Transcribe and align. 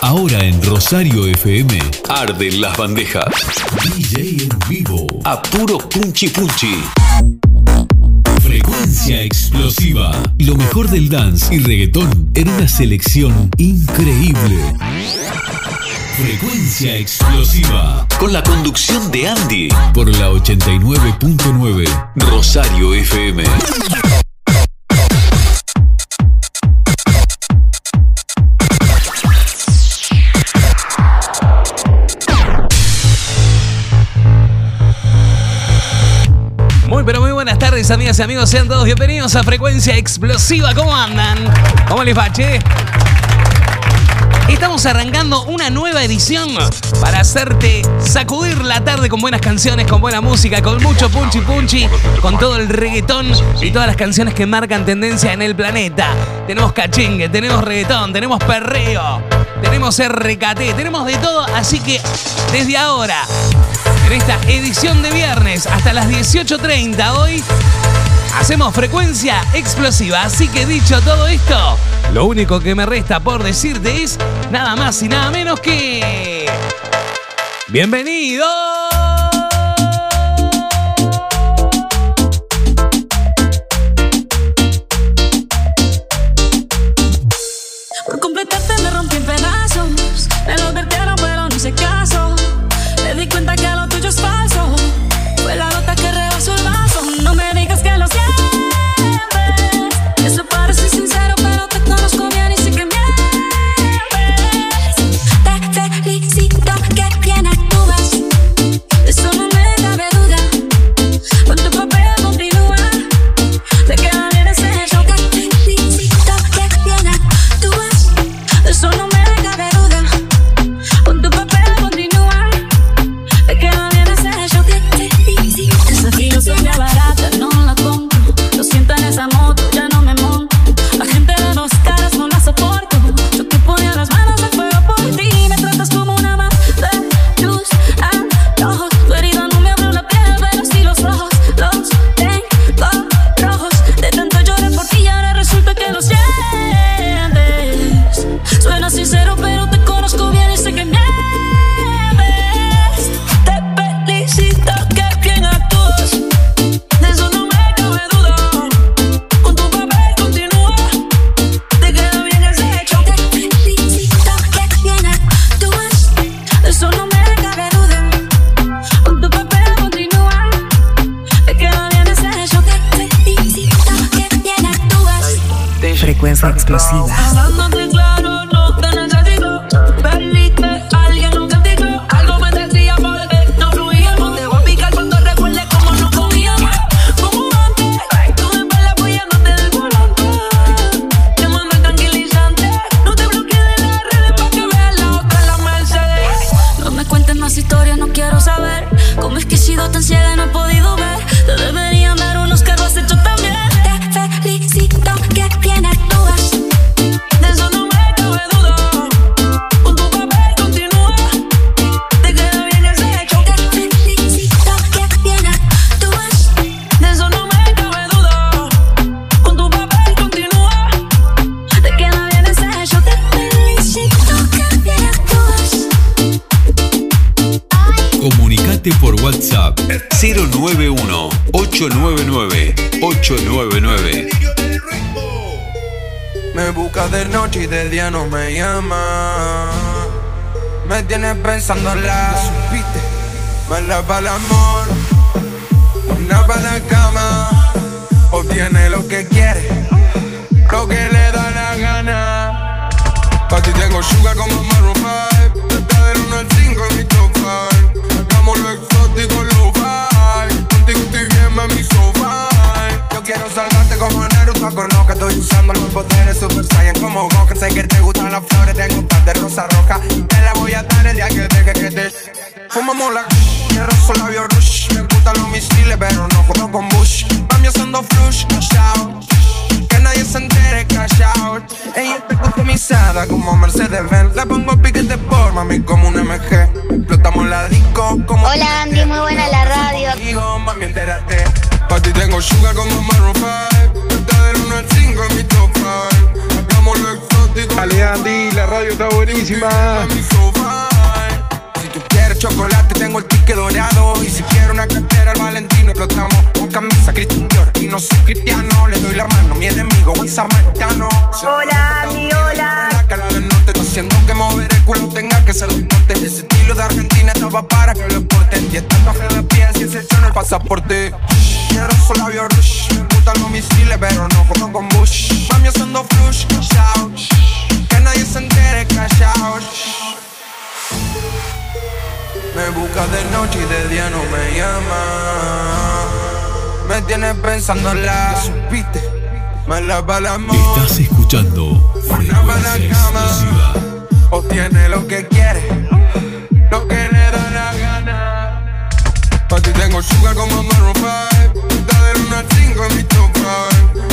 Ahora 0.00 0.38
en 0.38 0.62
Rosario 0.62 1.26
FM, 1.26 1.78
arden 2.08 2.60
las 2.62 2.78
bandejas. 2.78 3.26
DJ 3.94 4.44
en 4.44 4.48
vivo, 4.70 5.06
a 5.24 5.42
puro 5.42 5.76
punchi 5.78 6.28
punchi. 6.28 6.82
Frecuencia 8.40 9.20
explosiva. 9.20 10.12
Lo 10.38 10.56
mejor 10.56 10.88
del 10.88 11.10
dance 11.10 11.54
y 11.54 11.58
reggaetón 11.58 12.30
en 12.34 12.48
una 12.48 12.68
selección 12.68 13.50
increíble. 13.58 14.56
Frecuencia 16.16 16.96
explosiva. 16.96 18.06
Con 18.18 18.32
la 18.32 18.42
conducción 18.42 19.10
de 19.10 19.28
Andy. 19.28 19.68
Por 19.92 20.08
la 20.16 20.30
89.9 20.30 22.12
Rosario 22.14 22.94
FM. 22.94 23.44
Muy 36.88 37.04
pero 37.04 37.20
muy 37.20 37.32
buenas 37.32 37.58
tardes 37.58 37.90
amigas 37.90 38.18
y 38.18 38.22
amigos, 38.22 38.48
sean 38.48 38.68
todos 38.68 38.86
bienvenidos 38.86 39.36
a 39.36 39.42
Frecuencia 39.42 39.94
Explosiva, 39.98 40.74
¿cómo 40.74 40.96
andan? 40.96 41.36
¿Cómo 41.86 42.02
les 42.04 42.16
va, 42.16 42.32
che? 42.32 42.58
Estamos 44.48 44.86
arrancando 44.86 45.42
una 45.44 45.70
nueva 45.70 46.04
edición 46.04 46.50
para 47.00 47.20
hacerte 47.20 47.82
sacudir 47.98 48.58
la 48.64 48.82
tarde 48.82 49.08
con 49.08 49.20
buenas 49.20 49.40
canciones, 49.40 49.86
con 49.86 50.00
buena 50.00 50.20
música, 50.20 50.62
con 50.62 50.80
mucho 50.82 51.10
punchi 51.10 51.40
punchi, 51.40 51.88
con 52.22 52.38
todo 52.38 52.56
el 52.56 52.68
reggaetón 52.68 53.26
y 53.60 53.72
todas 53.72 53.88
las 53.88 53.96
canciones 53.96 54.34
que 54.34 54.46
marcan 54.46 54.86
tendencia 54.86 55.32
en 55.32 55.42
el 55.42 55.56
planeta. 55.56 56.08
Tenemos 56.46 56.72
cachingue, 56.72 57.28
tenemos 57.28 57.64
reggaetón, 57.64 58.12
tenemos 58.12 58.38
perreo, 58.44 59.20
tenemos 59.62 59.98
RKT, 59.98 60.76
tenemos 60.76 61.06
de 61.06 61.16
todo, 61.16 61.44
así 61.54 61.80
que 61.80 62.00
desde 62.52 62.76
ahora, 62.76 63.24
en 64.06 64.12
esta 64.12 64.38
edición 64.48 65.02
de 65.02 65.10
viernes 65.10 65.66
hasta 65.66 65.92
las 65.92 66.08
18.30 66.08 67.18
hoy, 67.18 67.42
Hacemos 68.38 68.74
frecuencia 68.74 69.42
explosiva, 69.54 70.22
así 70.22 70.46
que 70.48 70.66
dicho 70.66 71.00
todo 71.00 71.26
esto, 71.26 71.78
lo 72.12 72.26
único 72.26 72.60
que 72.60 72.74
me 72.74 72.84
resta 72.84 73.18
por 73.18 73.42
decirte 73.42 74.02
es 74.02 74.18
nada 74.50 74.76
más 74.76 75.02
y 75.02 75.08
nada 75.08 75.30
menos 75.30 75.58
que... 75.58 76.46
¡Bienvenido! 77.68 78.85
Explosiva. 176.66 177.25
Noche 237.56 237.62
y 237.62 237.66
de 237.66 237.88
día 237.88 238.10
no 238.10 238.26
me 238.26 238.54
llama. 238.54 239.70
Me 240.88 241.02
tienes 241.02 241.36
pensando 241.36 241.94
la 241.94 242.34
supiste. 242.34 243.00
Mala 243.68 244.02
para 244.02 244.20
el 244.20 244.28
amor, 244.28 244.86
una 246.18 246.46
para 246.46 246.60
la 246.60 246.80
cama. 246.80 247.72
Obtiene 248.30 248.90
lo 248.90 249.06
que 249.08 249.26
quiere, 249.26 249.88
lo 250.70 250.88
que 250.88 251.08
le 251.10 251.32
da 251.32 251.50
la 251.50 251.76
gana. 251.76 252.88
Pa' 253.48 253.62
ti 253.62 253.70
tengo 253.72 254.02
sugar 254.02 254.36
como 254.36 254.62
Maroon 254.62 254.94
5. 254.94 255.66
Está 255.78 256.04
del 256.06 256.18
1 256.18 256.36
al 256.36 256.46
5 256.50 256.82
en 256.90 256.96
mi 256.96 257.04
top 257.04 257.30
5. 257.34 257.48
Hagamos 258.30 258.58
lo 258.58 258.70
exótico, 258.70 259.42
lo 259.44 259.72
fine. 259.72 260.66
Contigo 260.68 260.98
estoy 260.98 261.26
bien, 261.28 261.54
mami, 261.54 261.82
so 261.82 262.12
fine. 262.12 262.15
Yo 262.15 262.15
quiero 263.26 263.50
salvarte 263.50 263.96
como 263.96 264.20
Naruto 264.28 265.06
que 265.06 265.12
estoy 265.12 265.38
usando 265.38 265.72
los 265.72 265.90
poderes 265.90 266.38
Super 266.38 266.64
Saiyan 266.64 266.94
como 267.00 267.22
Goku. 267.24 267.56
Sé 267.58 267.68
que 267.68 267.82
te 267.82 268.00
gustan 268.00 268.30
las 268.30 268.42
flores 268.46 268.76
Tengo 268.76 269.00
un 269.00 269.08
par 269.08 269.24
de 269.24 269.34
rosa 269.34 269.66
roja 269.68 270.00
Te 270.28 270.40
la 270.42 270.52
voy 270.54 270.72
a 270.74 270.82
dar 270.84 271.06
el 271.08 271.16
día 271.16 271.28
que 271.28 271.40
deje 271.40 271.72
que 271.72 271.90
te 271.90 272.12
Fumamos 272.70 273.12
la 273.12 273.26
Me 273.74 273.84
rozo 273.84 274.14
labios 274.14 274.46
rush. 274.54 274.94
Me 274.94 275.00
gustan 275.02 275.36
los 275.38 275.48
misiles 275.48 275.96
Pero 275.98 276.28
no 276.28 276.42
juego 276.44 276.70
con 276.70 276.88
Bush. 276.90 277.24
Mami 277.50 277.66
haciendo 277.66 278.02
flush 278.02 278.46
Cash 278.46 278.76
out 278.76 279.24
Que 279.88 279.98
nadie 279.98 280.24
se 280.24 280.38
entere 280.38 280.86
Cash 280.86 281.22
out 281.22 281.64
Ella 281.96 282.16
está 282.18 282.36
customizada 282.36 283.26
Como 283.26 283.56
Mercedes 283.56 284.08
Benz 284.08 284.36
Le 284.36 284.46
pongo 284.46 284.80
piquete 284.80 285.18
por 285.18 285.52
Mami 285.52 285.80
como 285.80 286.08
un 286.08 286.14
MG 286.14 286.68
Explotamos 286.90 287.46
la 287.48 287.68
disco 287.68 288.18
como 288.26 288.46
Hola 288.46 288.82
Andy, 288.82 289.04
muy 289.04 289.18
buena 289.18 289.48
la 289.48 289.64
radio. 289.64 290.10
Digo, 290.16 290.58
mami, 290.60 290.84
entérate 290.84 291.44
ti 292.02 292.12
tengo 292.12 292.40
sugar 292.40 292.74
como 292.74 293.02
Maroon 293.02 293.34
5. 293.34 294.06
Está 294.10 294.42
del 294.44 294.56
1 294.62 294.76
al 294.76 294.86
5 294.88 295.24
en 295.24 295.36
mi 295.36 295.42
top 295.44 295.70
5. 295.74 295.88
Hagamos 296.68 296.98
lo 297.00 297.12
exótico. 297.12 297.74
Dale, 297.74 298.04
Andy, 298.04 298.50
la 298.52 298.66
radio 298.66 298.92
está 298.92 299.08
buenísima. 299.08 299.68
Si 301.80 301.88
tú 301.88 302.00
quieres 302.08 302.38
chocolate, 302.38 302.94
tengo 302.94 303.18
el 303.18 303.24
ticket 303.26 303.56
dorado. 303.56 304.22
Y 304.22 304.28
si 304.28 304.42
quiero 304.44 304.72
una 304.72 304.86
cartera, 304.86 305.32
al 305.32 305.38
Valentino 305.38 305.90
explotamos. 305.90 306.44
Con 306.58 306.68
camisa 306.68 307.12
Christian 307.12 307.48
Dior 307.48 307.70
y 307.80 307.86
no 307.86 307.98
soy 307.98 308.18
cristiano. 308.18 308.88
Le 308.88 309.00
doy 309.00 309.14
la 309.14 309.26
mano, 309.26 309.54
mi 309.54 309.66
enemigo, 309.66 310.12
buen 310.14 310.28
samaritano. 310.28 311.08
Hola, 311.42 312.06
cara 312.30 312.45
haciendo 313.96 314.26
que 314.26 314.34
mover 314.34 314.70
el 314.70 314.84
culo 314.84 315.08
tenga 315.08 315.42
que 315.42 315.54
ser 315.54 315.68
deporte. 315.68 316.12
Ese 316.12 316.40
estilo 316.40 316.74
de 316.74 316.82
Argentina 316.82 317.32
estaba 317.32 317.66
para 317.66 317.94
que 317.94 318.06
lo 318.06 318.18
exporten. 318.18 318.68
Y 318.70 318.76
estando 318.76 319.12
de 319.12 319.42
pie, 319.44 319.68
si 319.72 319.88
se 319.88 320.00
echó 320.00 320.18
en 320.18 320.24
el 320.24 320.32
pasaporte. 320.32 321.14
Quiero 321.70 321.88
solo 322.06 322.24
labio 322.24 322.46
rush. 322.46 322.92
Me 322.92 323.00
gustan 323.14 323.40
los 323.40 323.50
misiles, 323.50 323.96
pero 323.98 324.28
no 324.28 324.46
como 324.48 324.70
con 324.70 324.88
Bush. 324.90 325.48
Mami 325.50 325.68
haciendo 325.68 326.04
flush, 326.04 326.46
shout. 326.46 327.16
Que 327.88 328.00
nadie 328.00 328.26
se 328.26 328.38
entere, 328.38 328.86
out. 329.38 329.62
Me 332.54 332.68
busca 332.78 333.06
de 333.06 333.24
noche 333.32 333.58
y 333.62 333.64
de 333.64 333.88
día 333.88 334.10
no 334.10 334.22
me 334.24 334.58
llama. 334.58 336.04
Me 336.86 337.00
tienes 337.02 337.34
pensando 337.36 337.92
en 337.92 338.04
la 338.04 338.34
supiste. 338.42 339.02
Me 339.66 339.80
lava 339.80 340.18
el 340.18 340.26
amor. 340.26 340.54
Estás 340.54 340.98
escuchando 340.98 341.92
Frecuencia 342.06 342.76
Explosiva. 342.76 343.85
Obtiene 344.30 344.88
lo 344.88 345.06
que 345.06 345.26
quiere, 345.28 345.62
lo 346.70 346.86
que 346.88 346.94
le 346.94 347.30
da 347.30 347.50
la 347.50 347.74
gana. 347.74 348.90
Pa' 349.48 349.60
ti 349.60 349.70
tengo 349.70 350.02
sugar 350.02 350.34
como 350.34 350.62
Maroon 350.62 350.94
5. 350.94 351.66
Está 351.68 352.02
del 352.02 352.16
1 352.26 352.36
al 352.36 352.46
5 352.48 352.84
en 352.84 352.96
mi 352.96 353.02
top 353.04 353.30
5. 353.34 353.48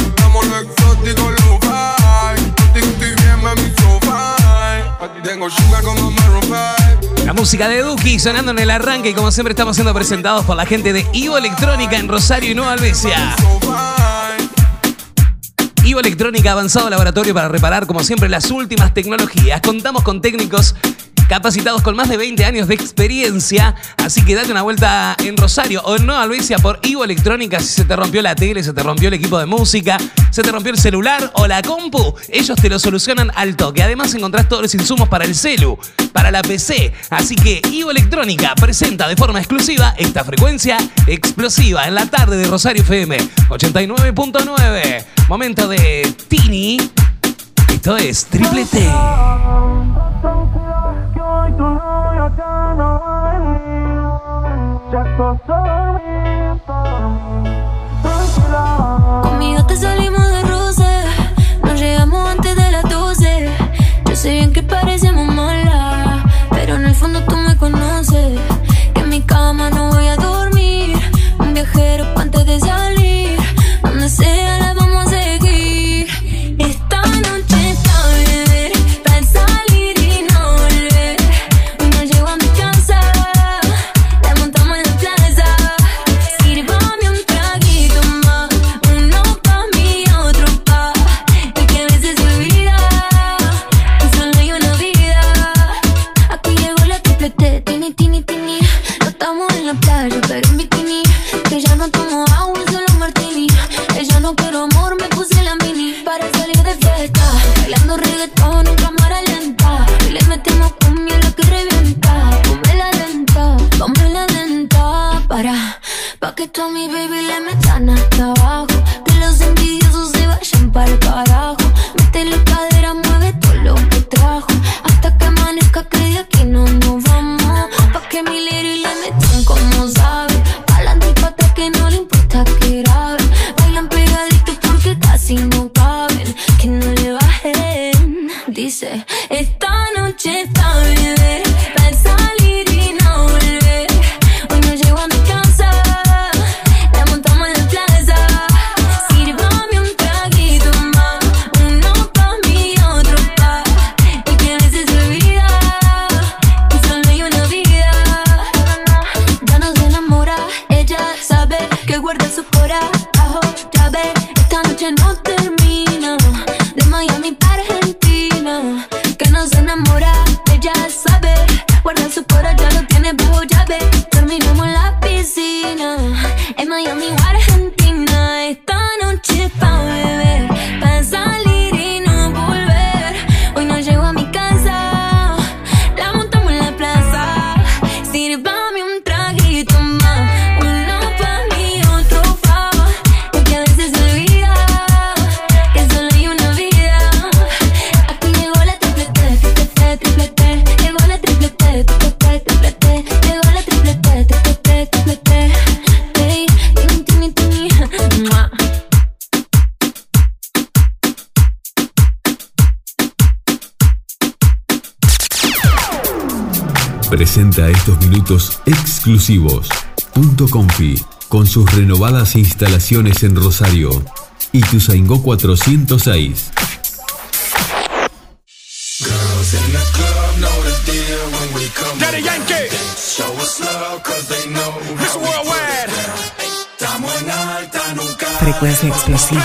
Estamos 0.08 0.46
lo 0.46 0.58
exótico, 0.60 1.32
lo 1.32 1.60
high. 1.68 2.38
Contigo 2.56 2.86
estoy 2.86 3.16
bien, 3.16 3.44
mami, 3.44 3.74
so 3.78 4.00
fine. 4.02 4.86
Pa' 5.00 5.14
ti 5.14 5.22
tengo 5.24 5.50
sugar 5.50 5.84
como 5.84 6.12
Maroon 6.12 6.44
5. 6.44 7.26
La 7.26 7.34
música 7.34 7.68
de 7.68 7.82
Duki 7.82 8.20
sonando 8.20 8.52
en 8.52 8.60
el 8.60 8.70
arranque 8.70 9.10
y 9.10 9.14
como 9.14 9.32
siempre 9.32 9.54
estamos 9.54 9.76
siendo 9.76 9.94
presentados 9.94 10.46
por 10.46 10.56
la 10.56 10.66
gente 10.66 10.94
de 10.94 11.08
Ivo 11.14 11.38
Electrónica 11.38 11.98
en 11.98 12.08
Rosario 12.08 12.52
y 12.52 12.56
Nueva 12.56 12.74
Albesia. 12.74 13.36
So 13.40 13.60
Ivo 15.86 16.00
Electrónica 16.00 16.54
avanzado 16.54 16.90
laboratorio 16.90 17.34
para 17.34 17.50
reparar 17.50 17.86
como 17.86 18.04
siempre 18.04 18.30
las 18.30 18.50
últimas 18.52 18.94
tecnologías. 18.94 19.60
Contamos 19.60 20.04
con 20.04 20.22
técnicos 20.22 20.76
capacitados 21.28 21.82
con 21.82 21.96
más 21.96 22.10
de 22.10 22.18
20 22.18 22.46
años 22.46 22.68
de 22.68 22.76
experiencia, 22.76 23.76
así 23.98 24.24
que 24.24 24.36
date 24.36 24.52
una 24.52 24.62
vuelta 24.62 25.16
en 25.24 25.38
Rosario 25.38 25.82
o 25.84 25.96
en 25.96 26.06
Nueva 26.06 26.24
Albesia 26.24 26.58
por 26.60 26.80
Ivo 26.84 27.04
Electrónica 27.04 27.60
si 27.60 27.68
se 27.68 27.86
te 27.86 27.96
rompió 27.96 28.22
la 28.22 28.36
tele, 28.36 28.64
se 28.64 28.74
te 28.74 28.84
rompió 28.84 29.08
el 29.08 29.16
equipo 29.16 29.40
de 29.40 29.46
música, 29.46 29.98
se 30.32 30.42
te 30.42 30.52
rompió 30.52 30.72
el 30.72 30.78
celular 30.78 31.32
o 31.36 31.48
la 31.48 31.62
compu, 31.62 32.16
ellos 32.30 32.58
te 32.62 32.70
lo 32.70 32.80
solucionan 32.80 33.32
al 33.36 33.56
toque. 33.56 33.84
Además 33.84 34.14
encontrás 34.14 34.48
todos 34.48 34.62
los 34.62 34.76
insumos 34.76 35.10
para 35.10 35.26
el 35.26 35.36
celu, 35.36 35.78
para 36.12 36.32
la 36.32 36.42
PC, 36.42 36.94
así 37.10 37.36
que 37.36 37.62
Ivo 37.72 37.92
Electrónica 37.92 38.54
presenta 38.56 39.08
de 39.08 39.16
forma 39.16 39.40
exclusiva 39.40 39.94
esta 39.98 40.24
frecuencia 40.24 40.78
explosiva 41.08 41.88
en 41.88 41.96
la 41.96 42.06
tarde 42.06 42.38
de 42.38 42.48
Rosario 42.48 42.84
FM 42.84 43.18
89.9. 43.50 45.06
Momento 45.28 45.68
de 45.68 46.14
Tini. 46.28 46.78
Esto 47.70 47.98
es 47.98 48.26
Triple 48.26 48.66
T. 48.66 49.83
Conmigo 59.24 59.66
te 59.66 59.76
salimos 59.76 60.28
de 60.28 60.42
roce, 60.44 61.04
nos 61.64 61.80
llegamos 61.80 62.30
antes 62.30 62.56
de 62.56 62.72
las 62.72 62.90
12. 62.90 63.50
Yo 64.06 64.16
sé 64.16 64.32
bien 64.32 64.54
que 64.54 64.64
parecemos 64.64 65.28
malas, 65.34 66.24
pero 66.52 66.76
en 66.76 66.86
el 66.86 66.96
fondo 66.96 67.22
tú 67.22 67.36
me 67.36 67.58
conoces. 67.58 67.83
Pa' 116.64 116.70
que 116.70 116.70
tú 116.70 116.70
a 116.70 116.72
mi 116.72 116.88
baby 116.88 117.23
exclusivos. 219.14 219.70
Confi, 220.50 220.96
con 221.30 221.46
sus 221.46 221.72
renovadas 221.72 222.36
instalaciones 222.36 223.22
en 223.22 223.36
Rosario. 223.36 224.04
Ituzaingó 224.52 225.22
406. 225.22 226.52
Daddy 232.00 232.24
Yankee. 232.24 232.54
Frecuencia 238.40 238.90
explosiva. 238.90 239.44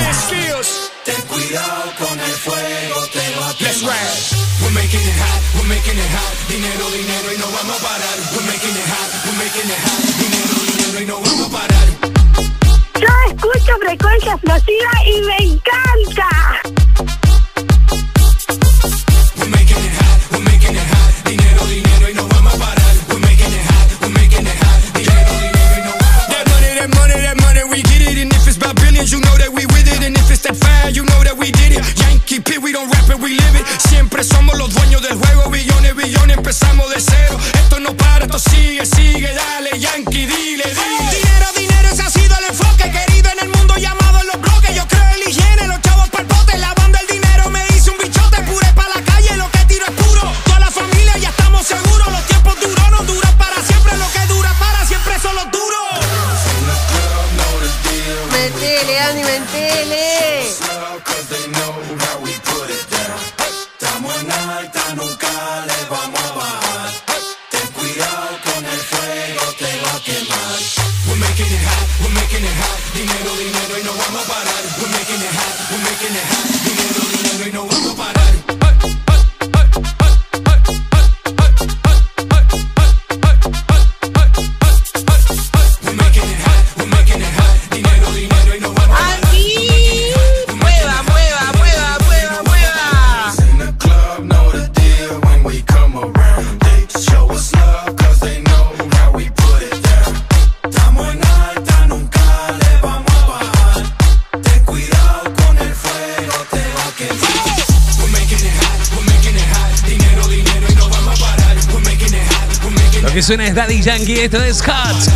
Daddy 113.58 113.82
Yankee. 113.82 114.20
Esto 114.20 114.40
es 114.40 114.62
Hot. 114.62 115.12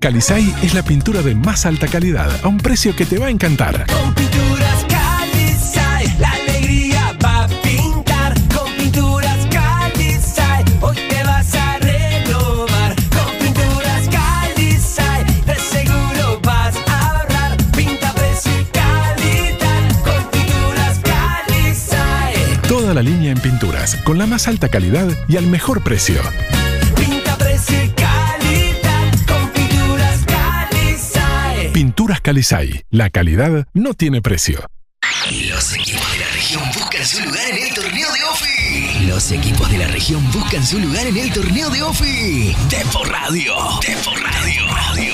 Calisay 0.00 0.54
es 0.62 0.74
la 0.74 0.84
pintura 0.84 1.22
de 1.22 1.34
más 1.34 1.66
alta 1.66 1.88
calidad 1.88 2.30
a 2.44 2.46
un 2.46 2.58
precio 2.58 2.94
que 2.94 3.04
te 3.04 3.18
va 3.18 3.26
a 3.26 3.30
encantar. 3.30 3.84
Con 3.86 4.14
pinturas 4.14 4.86
Calisay, 4.88 6.18
la 6.20 6.30
alegría 6.30 7.16
va 7.24 7.42
a 7.42 7.48
pintar. 7.48 8.34
Con 8.54 8.72
pinturas 8.76 9.44
Calisay, 9.50 10.64
hoy 10.82 10.96
te 11.08 11.24
vas 11.24 11.52
a 11.52 11.78
renovar. 11.78 12.94
Con 13.10 13.38
pinturas 13.40 14.08
Calisay, 14.08 15.24
de 15.44 15.56
seguro 15.56 16.40
vas 16.44 16.76
a 16.86 17.10
ahorrar. 17.10 17.56
Pinta, 17.76 18.12
precio 18.12 18.52
y 18.52 18.64
calidad. 18.66 20.00
Con 20.04 20.30
pinturas 20.30 21.00
Calisay. 21.02 22.68
Toda 22.68 22.94
la 22.94 23.02
línea 23.02 23.32
en 23.32 23.40
pinturas, 23.40 23.96
con 24.04 24.16
la 24.16 24.28
más 24.28 24.46
alta 24.46 24.68
calidad 24.68 25.08
y 25.26 25.38
al 25.38 25.48
mejor 25.48 25.82
precio. 25.82 26.20
Pinta, 26.94 27.36
precio 27.36 27.76
calidad. 27.96 28.27
Pinturas 31.78 32.20
Calisay. 32.20 32.82
La 32.90 33.08
calidad 33.08 33.68
no 33.72 33.94
tiene 33.94 34.20
precio. 34.20 34.66
Los 35.48 35.72
equipos 35.74 36.10
de 36.10 36.18
la 36.18 36.26
región 36.32 36.64
buscan 36.74 37.04
su 37.04 37.20
lugar 37.22 37.50
en 37.50 37.68
el 37.68 37.72
torneo 37.72 38.12
de 38.12 38.24
OFI. 38.24 39.06
Los 39.06 39.30
equipos 39.30 39.70
de 39.70 39.78
la 39.78 39.86
región 39.86 40.32
buscan 40.32 40.66
su 40.66 40.80
lugar 40.80 41.06
en 41.06 41.16
el 41.16 41.32
torneo 41.32 41.70
de 41.70 41.80
OFI. 41.80 42.56
Depo 42.68 43.04
Radio. 43.04 43.54
Depo 43.86 44.10
Radio. 44.16 44.62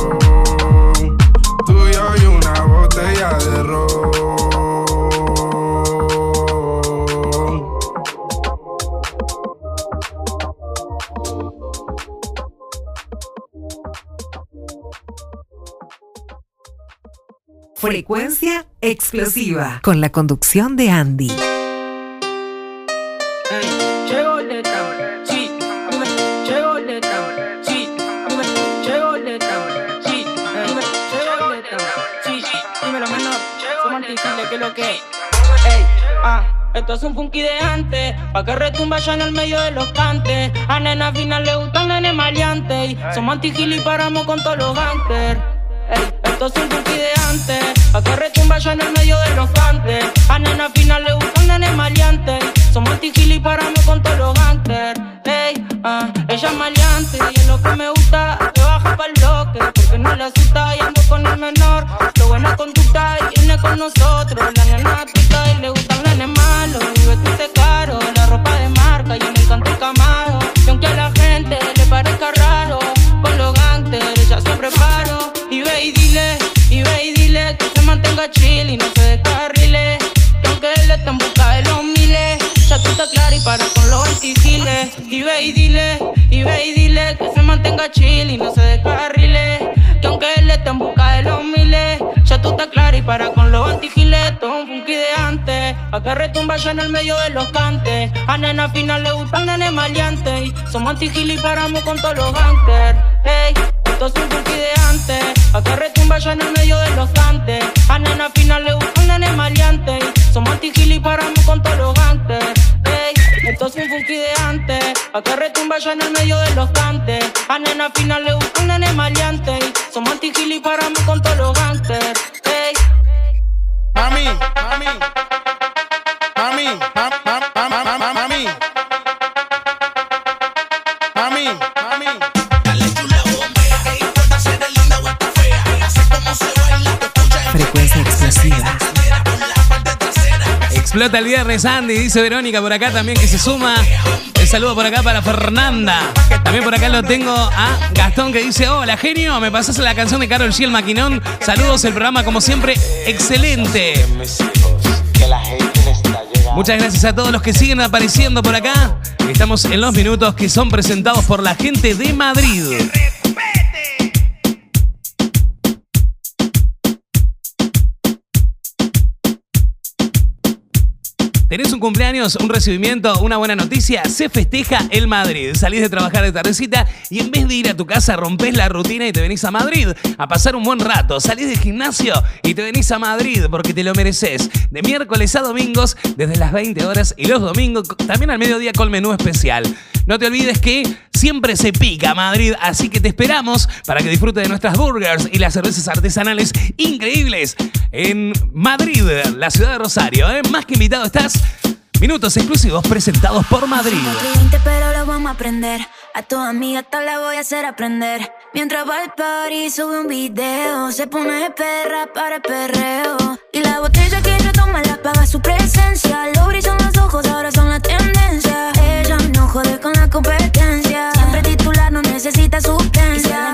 Tú 1.65 1.87
y 1.87 1.93
yo 1.93 2.15
y 2.21 2.25
una 2.25 2.61
botella 2.61 3.37
de 3.37 3.63
ron. 3.63 4.40
Frecuencia 17.81 18.67
explosiva. 18.79 19.79
Con 19.81 20.01
la 20.01 20.11
conducción 20.11 20.75
de 20.75 20.91
Andy. 20.91 21.31
Ah, 36.23 36.71
esto 36.75 36.93
es 36.93 37.01
un 37.01 37.15
funky 37.15 37.41
de 37.41 37.49
antes, 37.49 38.15
pa' 38.31 38.45
que 38.45 38.55
retumba 38.57 38.99
ya 38.99 39.15
en 39.15 39.21
el 39.21 39.31
medio 39.31 39.59
de 39.59 39.71
los 39.71 39.87
cantes. 39.93 40.51
A 40.67 40.79
nena 40.79 41.11
final 41.11 41.43
le 41.43 41.55
gustan 41.55 41.87
nene 41.87 42.13
maleante, 42.13 42.85
y 42.85 42.97
somos 43.15 43.33
antigil 43.33 43.73
y 43.73 43.79
paramos 43.79 44.25
con 44.25 44.37
todos 44.43 44.59
los 44.59 44.75
gangsters. 44.75 45.39
Ey, 45.89 46.20
es 46.47 46.53
un 46.55 46.71
funky 46.71 46.93
de 46.93 47.11
antes, 47.29 48.03
que 48.03 48.15
retumba 48.15 48.57
en 48.57 48.81
el 48.81 48.91
medio 48.93 49.17
de 49.19 49.35
los 49.35 49.49
cantes. 49.51 50.05
A 50.27 50.39
nena 50.39 50.69
final 50.71 51.03
le 51.03 51.13
gustan 51.13 51.47
nene 51.47 51.71
maleante, 51.71 52.39
y 52.55 52.73
somos 52.73 52.89
antigil 52.89 53.31
y 53.31 53.39
paramos 53.39 53.79
con 53.85 54.01
todos 54.01 54.17
los 54.17 54.33
gangsters. 54.33 54.99
Ey, 55.25 55.65
ah, 55.83 56.09
ella 56.27 56.49
es 56.49 56.55
maleante 56.55 57.19
y 57.35 57.39
es 57.39 57.47
lo 57.47 57.61
que 57.61 57.69
me 57.75 57.89
gusta, 57.89 58.51
que 58.53 58.61
baja 58.61 58.97
pa'l 58.97 59.13
bloque, 59.19 59.59
porque 59.75 59.97
no 59.99 60.15
le 60.15 60.23
asusta 60.23 60.75
y 60.75 60.79
ando 60.79 61.01
con 61.07 61.25
el 61.25 61.37
menor. 61.37 61.85
Lo 62.17 62.27
buena 62.27 62.55
conducta 62.55 63.17
y 63.19 63.39
viene 63.39 63.57
con 63.61 63.77
nosotros, 63.77 64.49
que 87.17 87.29
se 87.33 87.41
mantenga 87.41 87.89
chill 87.91 88.29
y 88.29 88.37
no 88.37 88.53
se 88.53 88.61
descarrile. 88.61 89.71
Que 90.01 90.07
aunque 90.07 90.27
él 90.37 90.49
esté 90.49 90.69
en 90.69 90.79
busca 90.79 91.13
de 91.13 91.23
los 91.23 91.43
miles, 91.43 91.99
ya 92.23 92.41
tú 92.41 92.51
estás 92.51 92.67
clara 92.67 92.97
y 92.97 93.01
para 93.01 93.29
con 93.29 93.51
los 93.51 93.69
antigiles. 93.69 94.39
Todo 94.39 94.61
un 94.61 94.67
funky 94.67 94.93
de 94.93 95.13
antes, 95.17 95.75
pa' 95.91 96.01
que 96.01 96.15
retumba 96.15 96.57
ya 96.57 96.71
en 96.71 96.79
el 96.79 96.89
medio 96.89 97.17
de 97.19 97.29
los 97.31 97.47
cantes. 97.51 98.11
A 98.27 98.37
nena 98.37 98.69
final 98.69 99.03
le 99.03 99.11
gustan 99.11 99.45
nenes 99.45 99.71
maleantes. 99.71 100.47
Y 100.47 100.53
somos 100.71 100.91
antigiles 100.91 101.37
y 101.37 101.41
paramos 101.41 101.81
con 101.83 101.97
todos 102.01 102.15
los 102.15 102.33
gangsters. 102.33 102.99
Ey, 103.23 103.53
esto 103.85 104.07
es 104.07 104.13
un 104.15 104.29
funky 104.31 104.51
de 104.51 104.71
antes, 104.89 105.51
pa' 105.51 105.63
que 105.63 105.75
retumba 105.75 106.17
ya 106.17 106.33
en 106.33 106.41
el 106.41 106.51
medio 106.51 106.77
de 106.77 106.89
los 106.91 107.09
cantes. 107.11 107.63
A 107.89 107.99
nena 107.99 108.29
final 108.31 108.63
le 108.63 108.73
gustan 108.73 109.07
nenes 109.07 109.35
maleantes. 109.35 110.03
Y 110.15 110.33
somos 110.33 110.49
antigiles 110.51 110.97
y 110.97 110.99
paramos 110.99 111.39
con 111.45 111.61
todos 111.61 111.77
los 111.77 111.93
gangsters. 111.93 112.60
Esto 113.61 113.79
es 113.79 113.85
un 113.85 113.91
funky 113.91 114.15
de 114.15 114.31
antes, 114.47 114.93
pa' 115.11 115.21
que 115.21 115.35
retumba 115.35 115.77
ya 115.77 115.93
en 115.93 116.01
el 116.01 116.09
medio 116.09 116.35
de 116.35 116.49
los 116.55 116.71
cantes. 116.71 117.31
A 117.47 117.59
nena 117.59 117.91
final 117.91 118.23
le 118.23 118.33
buscan 118.33 118.65
nene 118.65 118.91
maleante. 118.93 119.59
Son 119.93 120.07
antigili 120.07 120.59
para 120.59 120.89
mí 120.89 120.95
con 121.05 121.21
todos 121.21 121.37
los 121.37 121.53
gangsters. 121.53 122.19
Hey. 122.43 122.73
Mami, 123.93 124.25
mami. 124.55 125.20
Explota 141.01 141.17
el 141.17 141.25
viernes, 141.25 141.65
Andy. 141.65 141.97
Dice 141.97 142.21
Verónica 142.21 142.61
por 142.61 142.71
acá 142.71 142.91
también 142.91 143.17
que 143.19 143.27
se 143.27 143.39
suma. 143.39 143.73
El 144.39 144.47
saludo 144.47 144.75
por 144.75 144.85
acá 144.85 145.01
para 145.01 145.23
Fernanda. 145.23 145.99
También 146.43 146.63
por 146.63 146.75
acá 146.75 146.89
lo 146.89 147.01
tengo 147.01 147.33
a 147.33 147.89
Gastón 147.95 148.31
que 148.31 148.43
dice: 148.43 148.69
Hola, 148.69 148.95
genio. 148.97 149.39
Me 149.39 149.49
pasas 149.49 149.79
la 149.79 149.95
canción 149.95 150.21
de 150.21 150.27
Carol 150.27 150.51
G. 150.51 150.69
Maquinón. 150.69 151.19
Saludos, 151.43 151.83
el 151.85 151.93
programa, 151.93 152.23
como 152.23 152.39
siempre, 152.39 152.75
excelente. 153.07 154.05
Muchas 156.53 156.77
gracias 156.77 157.03
a 157.03 157.15
todos 157.15 157.31
los 157.31 157.41
que 157.41 157.55
siguen 157.55 157.81
apareciendo 157.81 158.43
por 158.43 158.53
acá. 158.53 158.95
Estamos 159.27 159.65
en 159.65 159.81
los 159.81 159.95
minutos 159.95 160.35
que 160.35 160.49
son 160.49 160.69
presentados 160.69 161.25
por 161.25 161.41
la 161.41 161.55
gente 161.55 161.95
de 161.95 162.13
Madrid. 162.13 162.77
¿Tenés 171.51 171.73
un 171.73 171.81
cumpleaños, 171.81 172.37
un 172.37 172.47
recibimiento, 172.47 173.19
una 173.19 173.35
buena 173.35 173.57
noticia? 173.57 174.05
Se 174.05 174.29
festeja 174.29 174.87
el 174.89 175.09
Madrid. 175.09 175.53
Salís 175.53 175.81
de 175.81 175.89
trabajar 175.89 176.23
de 176.23 176.31
tardecita 176.31 176.87
y 177.09 177.19
en 177.19 177.29
vez 177.29 177.45
de 177.45 177.55
ir 177.55 177.69
a 177.69 177.75
tu 177.75 177.85
casa 177.85 178.15
rompes 178.15 178.55
la 178.55 178.69
rutina 178.69 179.05
y 179.05 179.11
te 179.11 179.19
venís 179.19 179.43
a 179.43 179.51
Madrid 179.51 179.89
a 180.17 180.27
pasar 180.29 180.55
un 180.55 180.63
buen 180.63 180.79
rato. 180.79 181.19
Salís 181.19 181.49
del 181.49 181.59
gimnasio 181.59 182.13
y 182.41 182.53
te 182.53 182.61
venís 182.61 182.89
a 182.93 182.99
Madrid 182.99 183.47
porque 183.51 183.73
te 183.73 183.83
lo 183.83 183.93
mereces. 183.93 184.49
De 184.69 184.81
miércoles 184.81 185.35
a 185.35 185.41
domingos 185.41 185.97
desde 186.15 186.37
las 186.37 186.53
20 186.53 186.85
horas 186.85 187.13
y 187.17 187.25
los 187.25 187.41
domingos 187.41 187.85
también 188.07 188.31
al 188.31 188.39
mediodía 188.39 188.71
con 188.71 188.89
menú 188.89 189.11
especial. 189.11 189.65
No 190.05 190.17
te 190.17 190.27
olvides 190.27 190.59
que 190.59 190.83
siempre 191.13 191.55
se 191.55 191.73
pica 191.73 192.15
Madrid, 192.15 192.53
así 192.59 192.89
que 192.89 192.99
te 192.99 193.09
esperamos 193.09 193.69
para 193.85 194.01
que 194.01 194.09
disfrutes 194.09 194.43
de 194.43 194.49
nuestras 194.49 194.77
burgers 194.77 195.29
y 195.31 195.37
las 195.37 195.53
cervezas 195.53 195.87
artesanales 195.87 196.51
increíbles 196.77 197.55
en 197.91 198.33
Madrid, 198.51 199.03
la 199.37 199.51
ciudad 199.51 199.73
de 199.73 199.77
Rosario. 199.77 200.29
¿eh? 200.31 200.41
Más 200.49 200.65
que 200.65 200.73
invitado 200.73 201.05
estás. 201.05 201.40
Minutos 202.01 202.35
exclusivos 202.35 202.81
presentados 202.87 203.45
por 203.45 203.67
Madrid. 203.67 203.99
Cliente, 204.19 204.59
pero 204.63 204.91
lo 204.91 205.05
vamos 205.05 205.29
a 205.29 205.35
aprender. 205.35 205.81
A 206.15 206.23
tu 206.23 206.35
amiga 206.35 206.81
te 206.81 206.99
la 207.05 207.19
voy 207.19 207.35
a 207.35 207.41
hacer 207.41 207.63
aprender. 207.63 208.31
Mientras 208.55 208.89
va 208.89 209.03
al 209.03 209.13
party, 209.13 209.69
sube 209.69 209.99
un 209.99 210.07
video. 210.07 210.91
Se 210.91 211.05
pone 211.05 211.51
perra 211.51 212.11
para 212.11 212.37
el 212.37 212.41
perreo. 212.41 213.17
Y 213.53 213.59
la 213.59 213.79
botella 213.81 214.19
que 214.23 214.35
no 214.43 214.51
toma 214.51 214.81
la 214.81 214.99
paga 214.99 215.27
su 215.27 215.39
presencia. 215.41 216.27
Lo 216.35 216.47
brillan 216.47 216.77
los 216.79 216.97
ojos, 216.97 217.23
ahora 217.27 217.51
son 217.51 217.69
la 217.69 217.79
tendencia. 217.79 218.71
Ella 218.81 219.17
no 219.35 219.47
jode 219.47 219.79
con 219.79 219.93
la 219.93 220.09
competencia. 220.09 221.11
Siempre 221.11 221.43
titular, 221.43 221.91
no 221.91 222.01
necesita 222.01 222.59
sustancia 222.59 223.51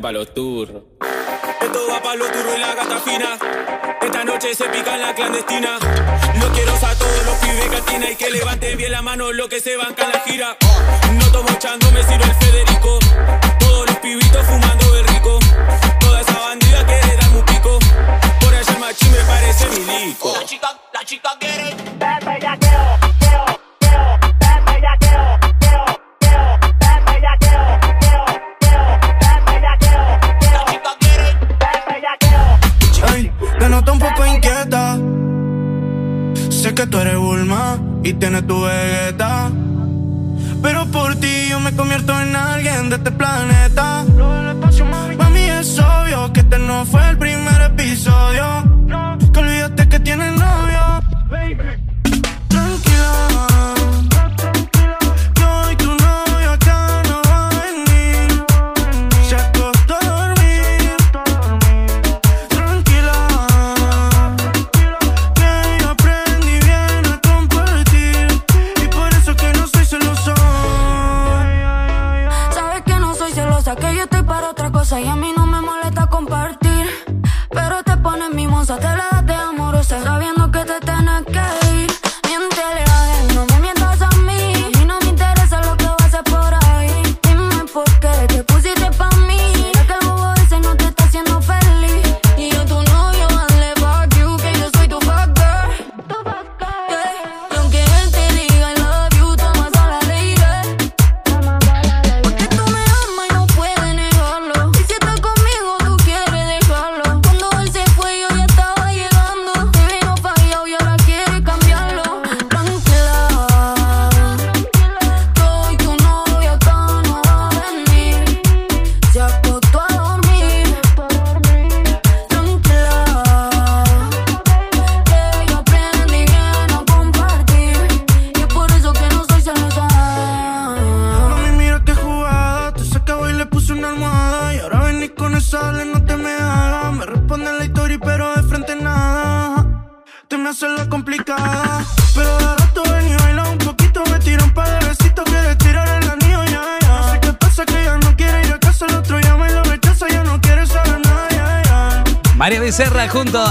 para 0.00 0.18
los 0.18 0.34
tuyos. 0.34 0.47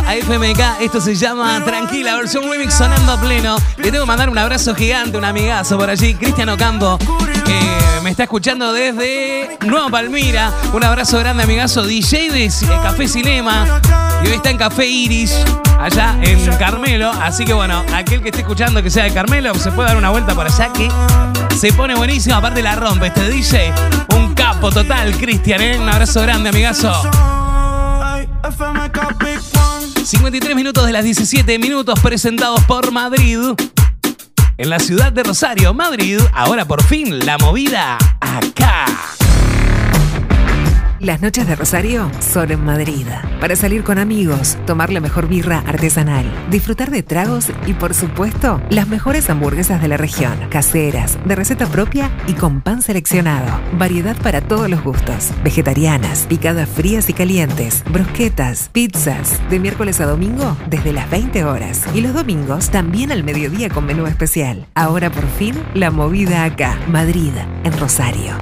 A 0.08 0.16
FMK. 0.16 0.82
Esto 0.82 1.02
se 1.02 1.16
llama 1.16 1.62
Tranquila, 1.66 2.16
versión 2.16 2.50
remix 2.50 2.74
sonando 2.74 3.12
a 3.12 3.20
pleno. 3.20 3.58
Le 3.78 3.92
tengo 3.92 4.06
que 4.06 4.08
mandar 4.08 4.30
un 4.30 4.38
abrazo 4.38 4.74
gigante, 4.74 5.18
un 5.18 5.26
amigazo 5.26 5.78
por 5.78 5.90
allí. 5.90 6.16
Cristiano 6.16 6.58
Campo, 6.58 6.98
que 7.46 8.02
me 8.02 8.12
está 8.12 8.24
escuchando 8.24 8.72
desde 8.72 9.58
Nueva 9.66 9.90
Palmira. 9.90 10.52
Un 10.74 10.84
abrazo 10.84 11.20
grande, 11.20 11.44
amigazo. 11.44 11.86
DJ 11.86 12.32
de 12.32 12.50
Café 12.82 13.08
Cinema. 13.08 13.82
Y 14.24 14.28
hoy 14.28 14.34
está 14.34 14.50
en 14.50 14.58
Café 14.58 14.88
Iris, 14.88 15.36
allá 15.80 16.18
en 16.22 16.40
Carmelo. 16.58 17.12
Así 17.22 17.46
que 17.46 17.54
bueno, 17.54 17.84
aquel 17.94 18.22
que 18.22 18.30
esté 18.30 18.42
escuchando 18.42 18.82
que 18.82 18.90
sea 18.90 19.04
de 19.04 19.14
Carmelo, 19.14 19.54
se 19.56 19.72
puede 19.72 19.90
dar 19.90 19.98
una 19.98 20.10
vuelta 20.10 20.34
por 20.34 20.48
allá 20.48 20.72
que 20.74 20.90
se 21.56 21.74
pone 21.74 21.96
buenísimo. 21.96 22.36
Aparte 22.36 22.64
la 22.64 22.76
rompe 22.76 23.08
este 23.08 23.30
DJ. 23.30 23.74
Un 24.16 24.34
capo 24.34 24.72
total, 24.72 25.16
Cristian, 25.18 25.62
¿eh? 25.62 25.78
Un 25.78 25.90
abrazo 25.90 26.22
grande, 26.22 26.50
amigazo. 26.50 26.92
53 30.08 30.56
minutos 30.56 30.86
de 30.86 30.94
las 30.94 31.04
17 31.04 31.60
minutos 31.60 32.00
presentados 32.00 32.64
por 32.64 32.92
Madrid. 32.92 33.40
En 34.58 34.70
la 34.70 34.80
ciudad 34.80 35.12
de 35.12 35.22
Rosario, 35.22 35.74
Madrid, 35.74 36.22
ahora 36.34 36.64
por 36.64 36.82
fin 36.82 37.26
la 37.26 37.38
movida 37.38 37.98
acá. 38.22 38.86
Las 41.00 41.22
noches 41.22 41.48
de 41.48 41.56
Rosario 41.56 42.10
son 42.20 42.52
en 42.52 42.66
Madrid. 42.66 43.06
Para 43.40 43.56
salir 43.56 43.84
con 43.84 44.00
amigos, 44.00 44.58
tomar 44.66 44.92
la 44.92 45.00
mejor 45.00 45.28
birra 45.28 45.60
artesanal, 45.68 46.26
disfrutar 46.50 46.90
de 46.90 47.04
tragos 47.04 47.52
y, 47.68 47.74
por 47.74 47.94
supuesto, 47.94 48.60
las 48.72 48.88
mejores 48.88 49.30
hamburguesas 49.30 49.80
de 49.80 49.90
la 49.90 49.98
región. 49.98 50.34
Caseras, 50.50 51.20
de 51.24 51.36
receta 51.36 51.68
propia 51.68 52.10
y 52.26 52.34
con 52.34 52.62
pan 52.62 52.82
seleccionado. 52.82 53.48
Variedad 53.78 54.18
para 54.24 54.42
todos 54.42 54.70
los 54.72 54.84
gustos. 54.84 55.30
Vegetarianas, 55.44 56.26
picadas 56.28 56.68
frías 56.68 57.10
y 57.10 57.14
calientes, 57.14 57.84
brusquetas, 57.92 58.70
pizzas. 58.70 59.40
De 59.52 59.60
miércoles 59.60 60.02
a 60.02 60.08
domingo 60.08 60.58
desde 60.68 60.94
las 60.94 61.08
20 61.12 61.44
horas. 61.44 61.84
Y 61.94 62.02
los 62.02 62.16
domingos 62.16 62.72
también 62.72 63.12
al 63.12 63.24
mediodía 63.24 63.70
con 63.70 63.86
menú 63.86 64.08
especial. 64.08 64.66
Ahora 64.74 65.12
por 65.12 65.28
fin, 65.38 65.56
la 65.76 65.92
movida 65.92 66.44
acá. 66.44 66.76
Madrid, 66.88 67.34
en 67.64 67.78
Rosario. 67.78 68.36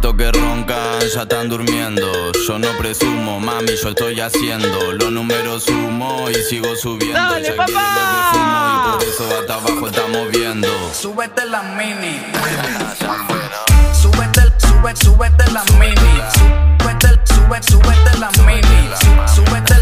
Tanto 0.00 0.16
que 0.16 0.30
roncan, 0.30 1.00
ya 1.12 1.22
están 1.22 1.48
durmiendo. 1.48 2.30
Yo 2.46 2.56
no 2.56 2.68
presumo, 2.78 3.40
mami, 3.40 3.74
yo 3.82 3.88
estoy 3.88 4.20
haciendo. 4.20 4.92
Los 4.92 5.10
números 5.10 5.64
sumo 5.64 6.30
y 6.30 6.36
sigo 6.36 6.76
subiendo. 6.76 7.18
Dale, 7.18 7.44
ya 7.48 7.56
papá. 7.56 7.66
quieren 7.66 7.82
lo 7.96 7.98
que 8.12 8.38
fumo 8.38 8.68
y 8.70 8.92
por 8.92 9.02
eso 9.02 9.40
hasta 9.40 9.54
abajo 9.54 9.88
estamos 9.88 10.30
viendo. 10.30 10.68
Súbete 10.94 11.44
la 11.46 11.62
mini. 11.62 12.22
Súbete, 14.00 14.42
sube, 14.58 14.94
súbete 14.94 15.50
la 15.50 15.64
mini. 15.80 16.22
Súbete, 16.78 17.08
sube, 17.34 17.60
súbete 17.64 18.18
la 18.20 18.30
mini. 18.46 18.90
Sú- 19.00 19.34
Súbete, 19.44 19.74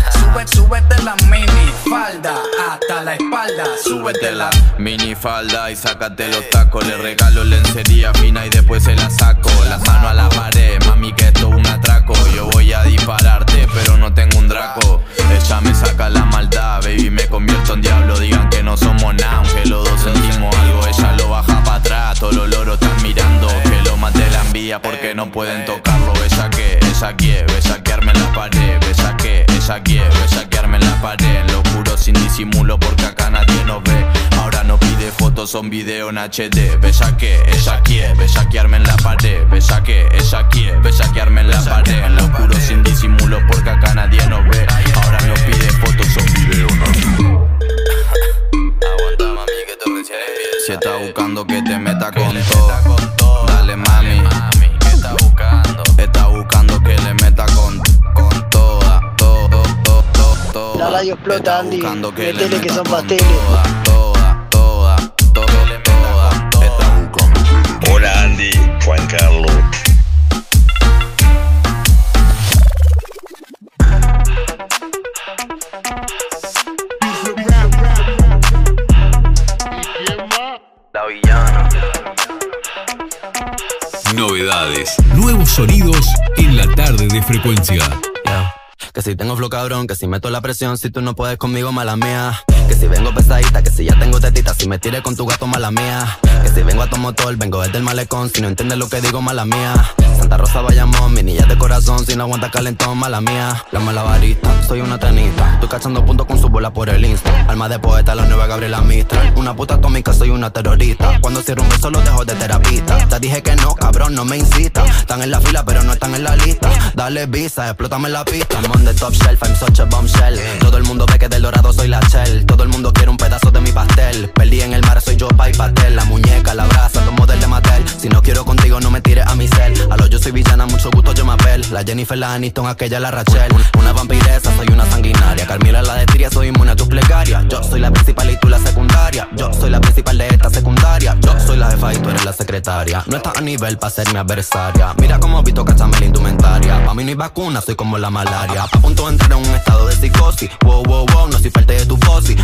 súbete 0.44 1.02
la 1.02 1.14
mini. 1.30 1.72
Falda 1.88 2.34
hasta 2.68 3.02
la 3.02 3.14
espalda. 3.14 3.64
Súbetela, 3.82 4.50
mini 4.78 5.14
falda 5.14 5.70
y 5.70 5.76
sácate 5.76 6.28
los 6.28 6.50
tacos. 6.50 6.86
Le 6.86 6.96
regalo 6.96 7.44
lencería 7.44 8.12
fina 8.14 8.44
y 8.44 8.50
después 8.50 8.82
se 8.84 8.94
la 8.94 9.08
saco. 9.08 9.50
Las 9.68 9.80
manos 9.86 10.10
a 10.10 10.14
la 10.14 10.28
pared, 10.28 10.82
mami, 10.86 11.12
que 11.12 11.28
esto 11.28 11.48
es 11.48 11.54
un 11.54 11.66
atraco. 11.66 11.95
Yo 12.34 12.46
voy 12.52 12.72
a 12.72 12.82
dispararte, 12.82 13.66
pero 13.74 13.96
no 13.96 14.12
tengo 14.12 14.38
un 14.38 14.48
draco. 14.48 15.02
Ella 15.30 15.60
me 15.60 15.74
saca 15.74 16.08
la 16.08 16.24
maldad, 16.24 16.80
baby, 16.82 17.10
me 17.10 17.26
convierto 17.26 17.74
en 17.74 17.82
diablo. 17.82 18.18
Digan 18.18 18.48
que 18.48 18.62
no 18.62 18.76
somos 18.76 19.14
nada, 19.14 19.38
aunque 19.38 19.68
los 19.68 19.84
dos 19.84 20.00
sentimos 20.00 20.54
algo. 20.54 20.86
Ella 20.86 21.12
lo 21.16 21.30
baja 21.30 21.64
para 21.64 21.76
atrás, 21.76 22.20
todos 22.20 22.34
los 22.34 22.48
loros 22.48 22.74
están 22.80 23.02
mirando. 23.02 23.48
Que 23.64 23.82
lo 23.88 23.96
mate 23.96 24.30
la 24.30 24.42
envía 24.42 24.80
porque 24.80 25.14
no 25.14 25.32
pueden 25.32 25.64
tocarlo. 25.64 26.12
Bella 26.12 26.50
que, 26.50 26.78
ella 26.80 27.16
quiere, 27.16 27.52
bellaquearme 27.52 28.12
en 28.12 28.22
la 28.22 28.32
pared. 28.32 28.80
Bella 28.80 29.16
que, 29.16 29.46
ella 29.48 29.82
quiere, 29.82 30.08
bellaquearme 30.08 30.76
en 30.76 30.84
la 30.84 31.02
pared. 31.02 31.50
Lo 31.50 31.60
oscuro 31.60 31.96
sin 31.96 32.14
disimulo 32.14 32.78
porque 32.78 33.06
acá 33.06 33.30
nadie 33.30 33.64
nos 33.64 33.82
ve. 33.82 34.05
No 34.66 34.78
pide 34.80 35.12
fotos, 35.12 35.50
son 35.50 35.70
video 35.70 36.10
en 36.10 36.18
HD. 36.18 36.76
Bella 36.80 37.16
que, 37.16 37.40
ella 37.52 37.80
quiere, 37.84 38.14
bellaquearme 38.14 38.78
en 38.78 38.82
la 38.82 38.96
pared. 38.96 39.46
Bella 39.48 39.82
que, 39.84 40.08
ella 40.12 40.48
quiere, 40.48 40.76
bellaquearme 40.80 41.42
en 41.42 41.50
la 41.50 41.64
pared. 41.64 42.04
En 42.04 42.16
lo 42.16 42.24
oscuro 42.24 42.54
sin 42.58 42.82
disimulo 42.82 43.38
porque 43.46 43.70
acá 43.70 43.94
nadie 43.94 44.26
nos 44.26 44.44
ve. 44.48 44.66
Ahora 44.96 45.20
no 45.20 45.34
pide 45.34 45.70
fotos, 45.70 46.08
son 46.08 46.24
video 46.34 46.66
en 46.68 46.82
HD. 46.82 47.18
Aguanta, 48.82 49.24
mami, 49.24 49.46
que 49.66 49.72
esto 49.72 49.84
recién. 49.96 50.18
Si 50.66 50.72
estás 50.72 51.00
buscando 51.00 51.46
que 51.46 51.62
te 51.62 51.78
meta 51.78 52.10
con 52.10 52.34
todo, 53.16 53.46
dale, 53.46 53.76
mami. 53.76 54.20
¿Qué 54.80 54.88
estás 54.88 55.12
buscando? 55.12 55.82
Está 55.96 56.26
buscando 56.26 56.82
que 56.82 56.98
le 56.98 57.14
meta 57.14 57.46
con, 57.54 57.80
con 58.14 58.50
toda, 58.50 59.00
todo, 59.16 59.62
todo. 60.52 60.78
La 60.78 60.90
radio 60.90 61.14
explota, 61.14 61.60
Andy. 61.60 61.78
que 61.78 62.32
Metele 62.32 62.60
que 62.60 62.68
son 62.68 62.84
pasteles. 62.84 63.85
Novedades, 84.36 84.94
nuevos 85.14 85.48
sonidos 85.48 86.06
en 86.36 86.58
la 86.58 86.66
tarde 86.74 87.06
de 87.06 87.22
frecuencia. 87.22 87.82
Que 88.92 89.00
si 89.00 89.16
tengo 89.16 89.34
flow 89.34 89.48
cabrón, 89.48 89.86
que 89.86 89.94
si 89.94 90.06
meto 90.06 90.28
la 90.28 90.42
presión, 90.42 90.76
si 90.76 90.90
tú 90.90 91.00
no 91.00 91.14
puedes 91.14 91.38
conmigo, 91.38 91.72
mala 91.72 91.96
mía. 91.96 92.38
Que 92.68 92.74
si 92.74 92.86
vengo 92.88 93.14
pesadita, 93.14 93.62
que 93.62 93.70
si 93.70 93.84
ya 93.84 93.98
tengo 93.98 94.20
tetita, 94.20 94.54
si 94.54 94.68
me 94.68 94.78
tire 94.78 95.02
con 95.02 95.16
tu 95.16 95.26
gato, 95.26 95.46
mala 95.46 95.70
mía. 95.70 96.18
Que 96.42 96.48
si 96.48 96.62
vengo 96.62 96.82
a 96.82 96.90
tu 96.90 96.96
motor, 96.96 97.36
vengo 97.36 97.62
desde 97.62 97.78
el 97.78 97.84
malecón, 97.84 98.30
si 98.30 98.40
no 98.40 98.48
entiendes 98.48 98.78
lo 98.78 98.88
que 98.88 99.00
digo, 99.00 99.22
mala 99.22 99.44
mía. 99.44 99.74
Santa 100.18 100.38
Rosa 100.38 100.60
Bayamón, 100.62 101.12
mi 101.12 101.22
niña 101.22 101.46
de 101.46 101.56
corazón, 101.56 102.04
si 102.04 102.16
no 102.16 102.24
aguanta 102.24 102.50
calentón, 102.50 102.98
mala 102.98 103.20
mía. 103.20 103.64
La 103.70 103.80
malabarista, 103.80 104.50
soy 104.66 104.80
una 104.80 104.98
tenista, 104.98 105.54
estoy 105.54 105.68
cachando 105.68 106.04
puntos 106.04 106.26
con 106.26 106.40
su 106.40 106.48
bola 106.48 106.72
por 106.72 106.88
el 106.88 107.04
insta. 107.04 107.46
Alma 107.48 107.68
de 107.68 107.78
poeta, 107.78 108.14
la 108.14 108.24
nueva 108.24 108.46
Gabriela 108.46 108.80
Mistral. 108.80 109.34
Una 109.36 109.54
puta 109.54 109.74
atómica, 109.74 110.12
soy 110.12 110.30
una 110.30 110.50
terrorista. 110.50 111.20
Cuando 111.20 111.42
cierro 111.42 111.62
un 111.62 111.68
beso, 111.68 111.90
lo 111.90 112.00
dejo 112.00 112.24
de 112.24 112.34
terapista. 112.34 112.98
Te 113.08 113.20
dije 113.20 113.42
que 113.42 113.54
no, 113.56 113.74
cabrón, 113.74 114.14
no 114.14 114.24
me 114.24 114.38
incita. 114.38 114.84
Están 114.86 115.22
en 115.22 115.30
la 115.30 115.40
fila, 115.40 115.64
pero 115.64 115.82
no 115.82 115.92
están 115.92 116.14
en 116.14 116.24
la 116.24 116.34
lista. 116.36 116.70
Dale 116.94 117.26
visa, 117.26 117.66
explótame 117.66 118.08
la 118.08 118.24
pista. 118.24 118.58
I'm 118.60 118.72
on 118.72 118.84
the 118.84 118.94
top 118.94 119.12
shelf, 119.12 119.42
I'm 119.42 119.54
such 119.54 119.80
a 119.80 119.84
bombshell. 119.84 120.38
Todo 120.60 120.78
el 120.78 120.84
mundo 120.84 121.06
ve 121.06 121.18
que 121.18 121.28
del 121.28 121.42
dorado 121.42 121.72
soy 121.72 121.88
la 121.88 122.00
shell. 122.00 122.44
Todo 122.56 122.64
el 122.64 122.70
mundo 122.70 122.90
quiere 122.90 123.10
un 123.10 123.18
pedazo 123.18 123.50
de 123.50 123.60
mi 123.60 123.70
pastel. 123.70 124.30
Perdí 124.30 124.62
en 124.62 124.72
el 124.72 124.80
mar, 124.80 124.98
soy 125.02 125.16
yo, 125.16 125.28
pa' 125.28 125.50
y 125.50 125.52
pastel. 125.52 125.94
La 125.94 126.06
muñeca, 126.06 126.54
la 126.54 126.64
brasa, 126.64 127.04
los 127.04 127.12
modelos 127.12 127.42
de 127.42 127.46
Mattel. 127.48 127.84
Si 127.86 128.08
no 128.08 128.22
quiero 128.22 128.46
contigo, 128.46 128.80
no 128.80 128.90
me 128.90 129.02
tires 129.02 129.26
a 129.26 129.34
mi 129.34 129.46
cel. 129.46 129.74
A 129.90 129.96
lo 129.98 130.06
yo 130.06 130.18
soy 130.18 130.32
villana, 130.32 130.64
mucho 130.64 130.90
gusto, 130.90 131.12
yo 131.12 131.26
me 131.26 131.34
apel. 131.34 131.66
La 131.70 131.84
Jennifer, 131.84 132.16
la 132.16 132.32
Aniston, 132.32 132.66
aquella, 132.66 132.98
la 132.98 133.10
Rachel. 133.10 133.52
Una 133.78 133.92
vampiresa, 133.92 134.56
soy 134.56 134.68
una 134.72 134.86
sanguinaria. 134.86 135.46
Carmila, 135.46 135.82
la 135.82 135.96
de 135.96 136.06
Tiria, 136.06 136.30
soy 136.30 136.48
inmune 136.48 136.70
a 136.70 136.76
tus 136.76 136.88
plegarias. 136.88 137.44
Yo 137.46 137.62
soy 137.62 137.78
la 137.78 137.90
principal 137.90 138.30
y 138.30 138.38
tú 138.38 138.48
la 138.48 138.58
secundaria. 138.58 139.28
Yo 139.36 139.52
soy 139.52 139.68
la 139.68 139.80
principal 139.82 140.16
de 140.16 140.28
esta 140.28 140.48
secundaria. 140.48 141.14
Yo 141.20 141.38
soy 141.46 141.58
la 141.58 141.70
jefa 141.70 141.92
y 141.92 141.98
tú 141.98 142.08
eres 142.08 142.24
la 142.24 142.32
secretaria. 142.32 143.04
No 143.06 143.18
estás 143.18 143.36
a 143.36 143.42
nivel 143.42 143.76
para 143.76 143.90
ser 143.90 144.10
mi 144.14 144.18
adversaria. 144.18 144.94
Mira 144.96 145.20
cómo 145.20 145.42
visto 145.42 145.62
cachame 145.62 146.00
la 146.00 146.06
indumentaria. 146.06 146.82
Pa' 146.86 146.94
mí 146.94 147.04
no 147.04 147.10
hay 147.10 147.16
vacuna, 147.16 147.60
soy 147.60 147.74
como 147.74 147.98
la 147.98 148.08
malaria. 148.08 148.62
A 148.62 148.80
punto 148.80 149.04
de 149.04 149.12
entrar 149.12 149.32
en 149.32 149.46
un 149.46 149.54
estado 149.54 149.86
de 149.88 149.94
psicosis. 149.94 150.48
Wow, 150.64 150.84
wow, 150.84 151.06
wow, 151.12 151.28
no 151.28 151.38
soy 151.38 151.50
parte 151.50 151.74
de 151.74 151.84
tu 151.84 151.98
fosi. 151.98 152.34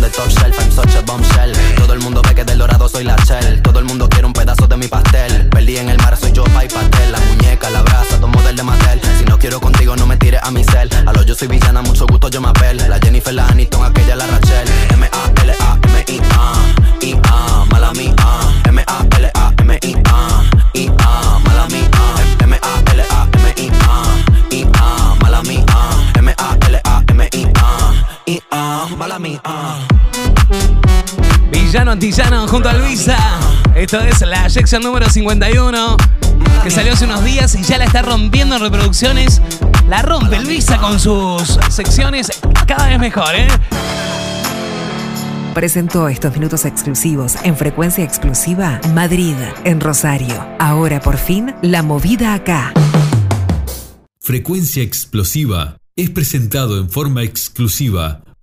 De 0.00 0.10
top 0.10 0.28
shelf, 0.28 0.58
I'm 0.60 0.70
such 0.70 0.94
a 0.94 1.00
bombshell. 1.02 1.52
Todo 1.76 1.94
el 1.94 2.00
mundo 2.00 2.20
ve 2.22 2.34
que 2.34 2.44
del 2.44 2.58
dorado 2.58 2.88
soy 2.88 3.04
la 3.04 3.16
shell. 3.24 3.62
Todo 3.62 3.78
el 3.78 3.86
mundo 3.86 4.08
quiere 4.08 4.26
un 4.26 4.32
pedazo 4.32 4.66
de 4.66 4.76
mi 4.76 4.88
pastel. 4.88 5.48
Perdí 5.48 5.78
en 5.78 5.88
el 5.88 5.96
mar, 5.98 6.16
soy 6.16 6.32
yo, 6.32 6.44
pay 6.44 6.68
pastel. 6.68 7.12
La 7.12 7.18
muñeca, 7.18 7.70
la 7.70 7.82
brasa, 7.82 8.20
tomo 8.20 8.40
del 8.42 8.56
de 8.56 8.62
Mattel. 8.62 9.00
Si 9.18 9.24
no 9.24 9.38
quiero 9.38 9.58
contigo, 9.60 9.96
no 9.96 10.06
me 10.06 10.16
tires 10.16 10.40
a 10.42 10.50
mi 10.50 10.64
cel. 10.64 10.90
A 11.06 11.12
lo 11.12 11.22
yo 11.22 11.34
soy 11.34 11.48
villana, 11.48 11.80
mucho 11.82 12.06
gusto 12.06 12.28
yo 12.28 12.40
me 12.40 12.48
apel. 12.48 12.76
La 12.88 12.98
Jennifer, 12.98 13.32
la 13.32 13.46
Aniston, 13.46 13.84
aquella, 13.84 14.16
la 14.16 14.26
Rachel. 14.26 14.68
M-A-L-A-M-I-A. 14.90 16.52
I-A, 17.00 17.64
mala 17.70 17.92
mía. 17.92 18.14
M-A-L-A-M-I-A. 18.64 20.42
I-A, 20.74 21.25
mala 28.96 29.18
mía. 29.18 29.40
Villano 31.50 31.92
Antillano 31.92 32.48
junto 32.48 32.68
a 32.68 32.72
Luisa. 32.72 33.16
Esto 33.74 34.00
es 34.00 34.20
la 34.22 34.48
sección 34.48 34.82
número 34.82 35.08
51. 35.08 35.96
Que 36.62 36.70
salió 36.70 36.94
hace 36.94 37.04
unos 37.04 37.22
días 37.24 37.54
y 37.54 37.62
ya 37.62 37.78
la 37.78 37.84
está 37.84 38.02
rompiendo 38.02 38.56
en 38.56 38.62
reproducciones. 38.62 39.42
La 39.88 40.02
rompe 40.02 40.40
Luisa 40.40 40.78
con 40.78 40.98
sus 40.98 41.58
secciones 41.68 42.30
cada 42.66 42.88
vez 42.88 42.98
mejor, 42.98 43.34
¿eh? 43.34 43.46
Presentó 45.54 46.08
estos 46.08 46.34
minutos 46.34 46.64
exclusivos 46.64 47.36
en 47.42 47.56
frecuencia 47.56 48.04
exclusiva 48.04 48.80
Madrid, 48.94 49.36
en 49.64 49.80
Rosario. 49.80 50.44
Ahora 50.58 51.00
por 51.00 51.18
fin, 51.18 51.54
la 51.62 51.82
movida 51.82 52.34
acá. 52.34 52.72
Frecuencia 54.20 54.82
Explosiva 54.82 55.76
es 55.94 56.10
presentado 56.10 56.78
en 56.78 56.90
forma 56.90 57.22
exclusiva 57.22 58.25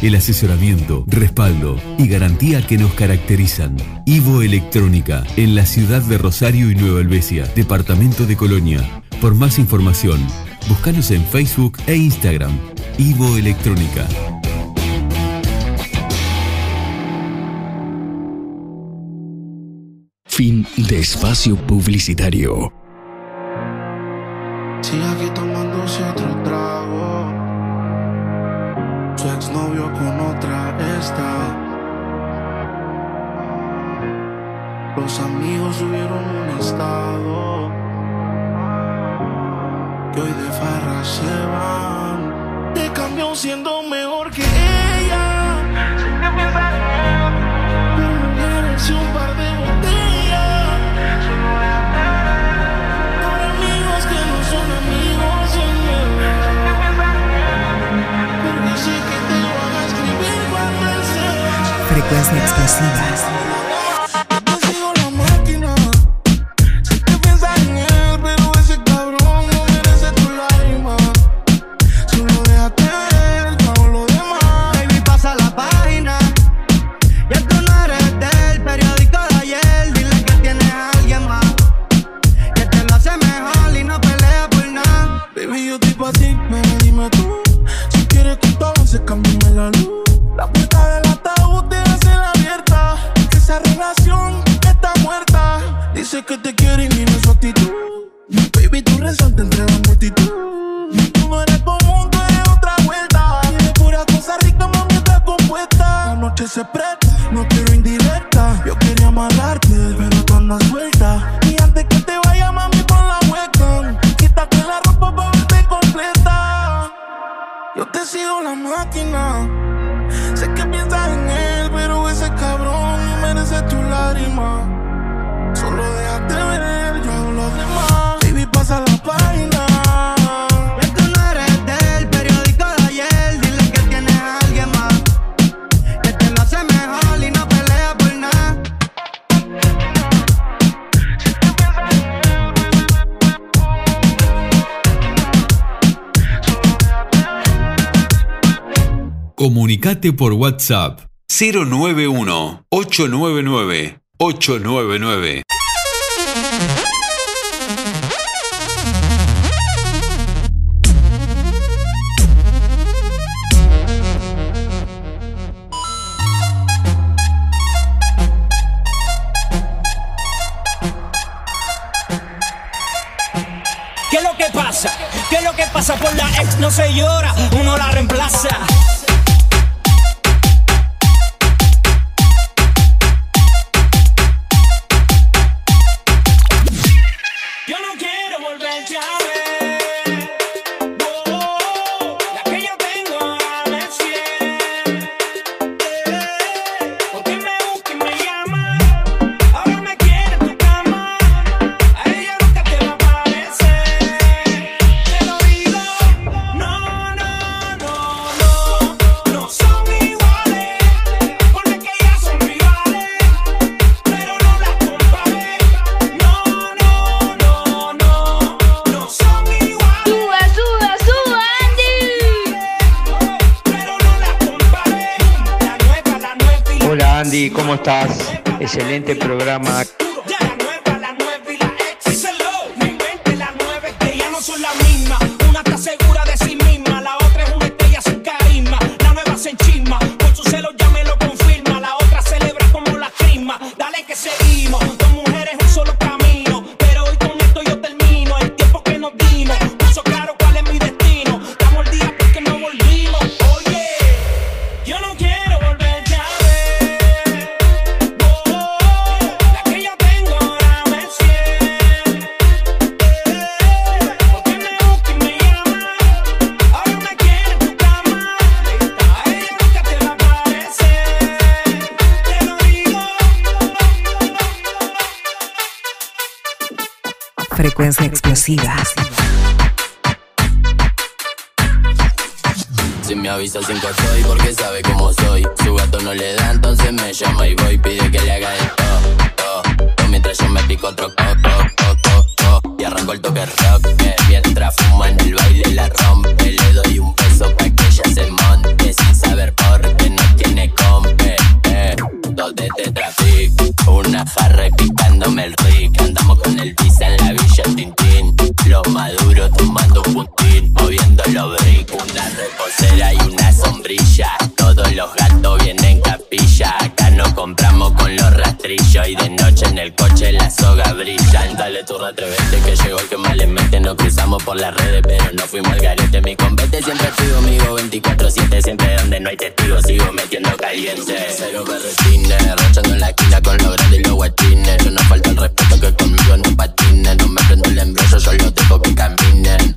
El 0.00 0.14
asesoramiento, 0.14 1.02
respaldo 1.08 1.76
y 1.98 2.06
garantía 2.06 2.64
que 2.64 2.78
nos 2.78 2.94
caracterizan. 2.94 3.76
Ivo 4.06 4.42
Electrónica, 4.42 5.24
en 5.36 5.56
la 5.56 5.66
ciudad 5.66 6.02
de 6.02 6.18
Rosario 6.18 6.70
y 6.70 6.76
Nueva 6.76 7.00
Helvecia, 7.00 7.46
departamento 7.56 8.24
de 8.24 8.36
Colonia. 8.36 9.02
Por 9.20 9.34
más 9.34 9.58
información, 9.58 10.24
búscanos 10.68 11.10
en 11.10 11.24
Facebook 11.24 11.78
e 11.88 11.96
Instagram. 11.96 12.56
Ivo 12.96 13.36
Electrónica. 13.36 14.06
Fin 20.26 20.64
de 20.76 21.00
espacio 21.00 21.56
publicitario. 21.56 22.72
Sigue 24.80 25.02
aquí 25.02 25.30
tomándose 25.34 26.04
otro 26.04 26.40
trago. 26.44 27.07
Exnovio 29.48 29.90
con 29.94 30.20
otra 30.20 30.76
está. 31.00 31.32
Los 34.94 35.18
amigos 35.20 35.76
subieron 35.76 36.22
un 36.22 36.58
estado. 36.58 37.70
Que 40.12 40.20
hoy 40.20 40.32
de 40.32 40.50
farra 40.52 41.02
se 41.02 41.46
van. 41.54 42.74
Te 42.74 42.92
cambió 42.92 43.34
siendo 43.34 43.82
mejor 43.84 44.30
que 44.30 44.42
ella. 44.42 45.62
En 48.04 48.36
pero 48.36 49.00
un 49.00 49.14
va. 62.10 62.38
Frecuencia 62.48 63.47
Dice 96.10 96.24
que 96.24 96.38
te 96.38 96.54
quiere 96.54 96.86
y 96.86 96.88
mira 96.88 97.12
su 97.22 97.30
actitud. 97.30 97.70
Baby, 98.54 98.80
tú 98.80 98.96
resaltas 98.96 99.44
entre 99.44 99.66
la 99.66 99.78
multitud. 99.86 100.30
Tú 101.12 101.28
no 101.28 101.42
eres 101.42 101.58
común, 101.58 102.10
tú 102.10 102.18
eres 102.30 102.48
otra 102.48 102.76
vuelta. 102.86 103.42
Tiene 103.42 103.70
pura 103.74 104.06
cosa 104.06 104.38
rica, 104.38 104.68
mami, 104.68 104.94
está 104.94 105.22
compuesta. 105.22 106.06
La 106.06 106.14
noche 106.14 106.48
se 106.48 106.64
presta, 106.64 107.14
no 107.30 107.46
quiero 107.48 107.74
indirecta. 107.74 108.58
Yo 108.64 108.78
quería 108.78 109.08
amarrarte, 109.08 109.67
Comunicate 149.78 150.12
por 150.12 150.32
WhatsApp 150.32 151.02
091 151.28 152.64
899 152.68 154.00
899. 154.18 155.42
¿Qué 174.10 174.16
es 174.16 174.22
lo 174.24 174.36
que 174.36 174.46
pasa? 174.52 174.90
¿Qué 175.30 175.36
es 175.36 175.44
lo 175.44 175.52
que 175.52 175.64
pasa? 175.72 175.94
Por 175.94 176.16
la 176.16 176.28
ex 176.42 176.58
no 176.58 176.68
se 176.72 176.92
llora, 176.92 177.32
uno 177.60 177.76
la 177.76 177.92
reemplaza. 177.92 178.66
Excelente 228.68 229.14
programa. 229.14 229.82
Frecuencia. 277.92 278.76
Si 283.02 283.14
me 283.14 283.30
avisa 283.30 283.60
cinco 283.66 283.88
soy 283.96 284.22
porque 284.24 284.52
sabe 284.52 284.82
cómo 284.82 285.12
soy. 285.14 285.46
Su 285.64 285.74
gato 285.74 285.98
no 286.00 286.12
le 286.12 286.34
da, 286.34 286.50
entonces 286.50 286.92
me 286.92 287.12
llama 287.12 287.48
y 287.48 287.54
voy. 287.54 287.78
Pide 287.78 288.10
que 288.10 288.20
le 288.20 288.32
haga 288.32 288.50
todo, 288.76 289.26
todo. 289.36 289.62
todo 289.96 290.08
mientras 290.08 290.36
yo 290.36 290.48
me 290.48 290.62
pico 290.64 290.88
otro. 290.88 291.08
Y 292.78 292.84
arranco 292.84 293.12
el 293.12 293.20
toque 293.22 293.46
rock. 293.46 293.86
eh, 294.04 294.16
mientras 294.28 294.76
fuma 294.76 295.08
en 295.08 295.20
el 295.20 295.34
baile 295.34 295.74
la 295.74 295.88
rompe. 295.88 296.52
Le 296.52 296.72
doy 296.74 296.98
un 296.98 297.14
beso 297.16 297.50
pa' 297.56 297.70
que 297.70 297.86
ella 297.86 298.02
se 298.14 298.26
monte. 298.26 298.92
Sin 298.92 299.14
saber 299.14 299.54
por 299.54 299.80
qué 299.96 300.10
no 300.10 300.36
tiene 300.36 300.74
compe. 300.74 301.36
Eh. 301.64 301.96
Dos 302.32 302.54
de 302.54 302.68
tetrapic, 302.76 303.52
una 303.88 304.26
jarra 304.26 304.66
y 304.66 304.70
picándome 304.72 305.44
el 305.44 305.54
rick. 305.54 306.00
Andamos 306.02 306.38
con 306.40 306.58
el 306.60 306.74
pizza 306.74 307.06
en 307.08 307.16
la 307.16 307.32
villa 307.32 307.47
reposera 312.98 313.14
y 313.14 313.32
una 313.32 313.52
sombrilla. 313.52 314.36
Todos 314.56 314.92
los 314.94 315.14
gatos 315.14 315.64
vienen 315.64 316.00
capilla. 316.00 316.74
Acá 316.80 317.10
no 317.10 317.34
compramos 317.34 317.92
con 317.92 318.14
los 318.16 318.34
rastrillos. 318.34 319.08
Y 319.08 319.16
de 319.16 319.30
noche 319.30 319.66
en 319.66 319.78
el 319.78 319.94
coche 319.94 320.32
la 320.32 320.50
soga 320.50 320.92
brilla. 320.92 321.46
Dale 321.56 321.84
tu 321.84 321.98
retrevete 321.98 322.60
que 322.64 322.76
llegó 322.76 322.98
el 322.98 323.08
que 323.08 323.16
más 323.16 323.36
le 323.36 323.46
mete. 323.46 323.80
Nos 323.80 323.94
cruzamos 323.96 324.42
por 324.42 324.56
las 324.56 324.74
redes, 324.76 325.02
pero 325.06 325.24
no 325.32 325.42
fuimos 325.44 325.72
al 325.72 325.80
garete. 325.80 326.20
Mi 326.22 326.36
compete 326.36 326.82
siempre 326.82 327.08
fui 327.16 327.26
amigo 327.36 327.78
24-7. 327.78 328.62
Siempre 328.62 328.96
donde 328.96 329.20
no 329.20 329.30
hay 329.30 329.36
testigos, 329.36 329.82
sigo 329.84 330.12
metiendo 330.12 330.56
caliente. 330.56 331.26
Cero 331.36 331.64
berretines, 331.66 332.56
rochando 332.56 332.92
en 332.94 333.00
la 333.00 333.08
esquina 333.10 333.40
con 333.42 333.56
los 333.58 333.76
grandes 333.76 334.00
y 334.00 334.02
los 334.02 334.14
guachines. 334.14 334.84
Yo 334.84 334.90
no 334.90 335.00
falta 335.02 335.30
el 335.30 335.36
respeto 335.36 335.80
que 335.80 335.94
conmigo 335.94 336.36
no 336.36 336.56
patinen. 336.56 337.16
No 337.18 337.28
me 337.28 337.40
prendo 337.46 337.68
el 337.68 337.78
embrollo, 337.78 338.18
yo 338.18 338.32
los 338.32 338.54
dejo 338.54 338.82
que 338.82 338.94
caminen. 338.94 339.74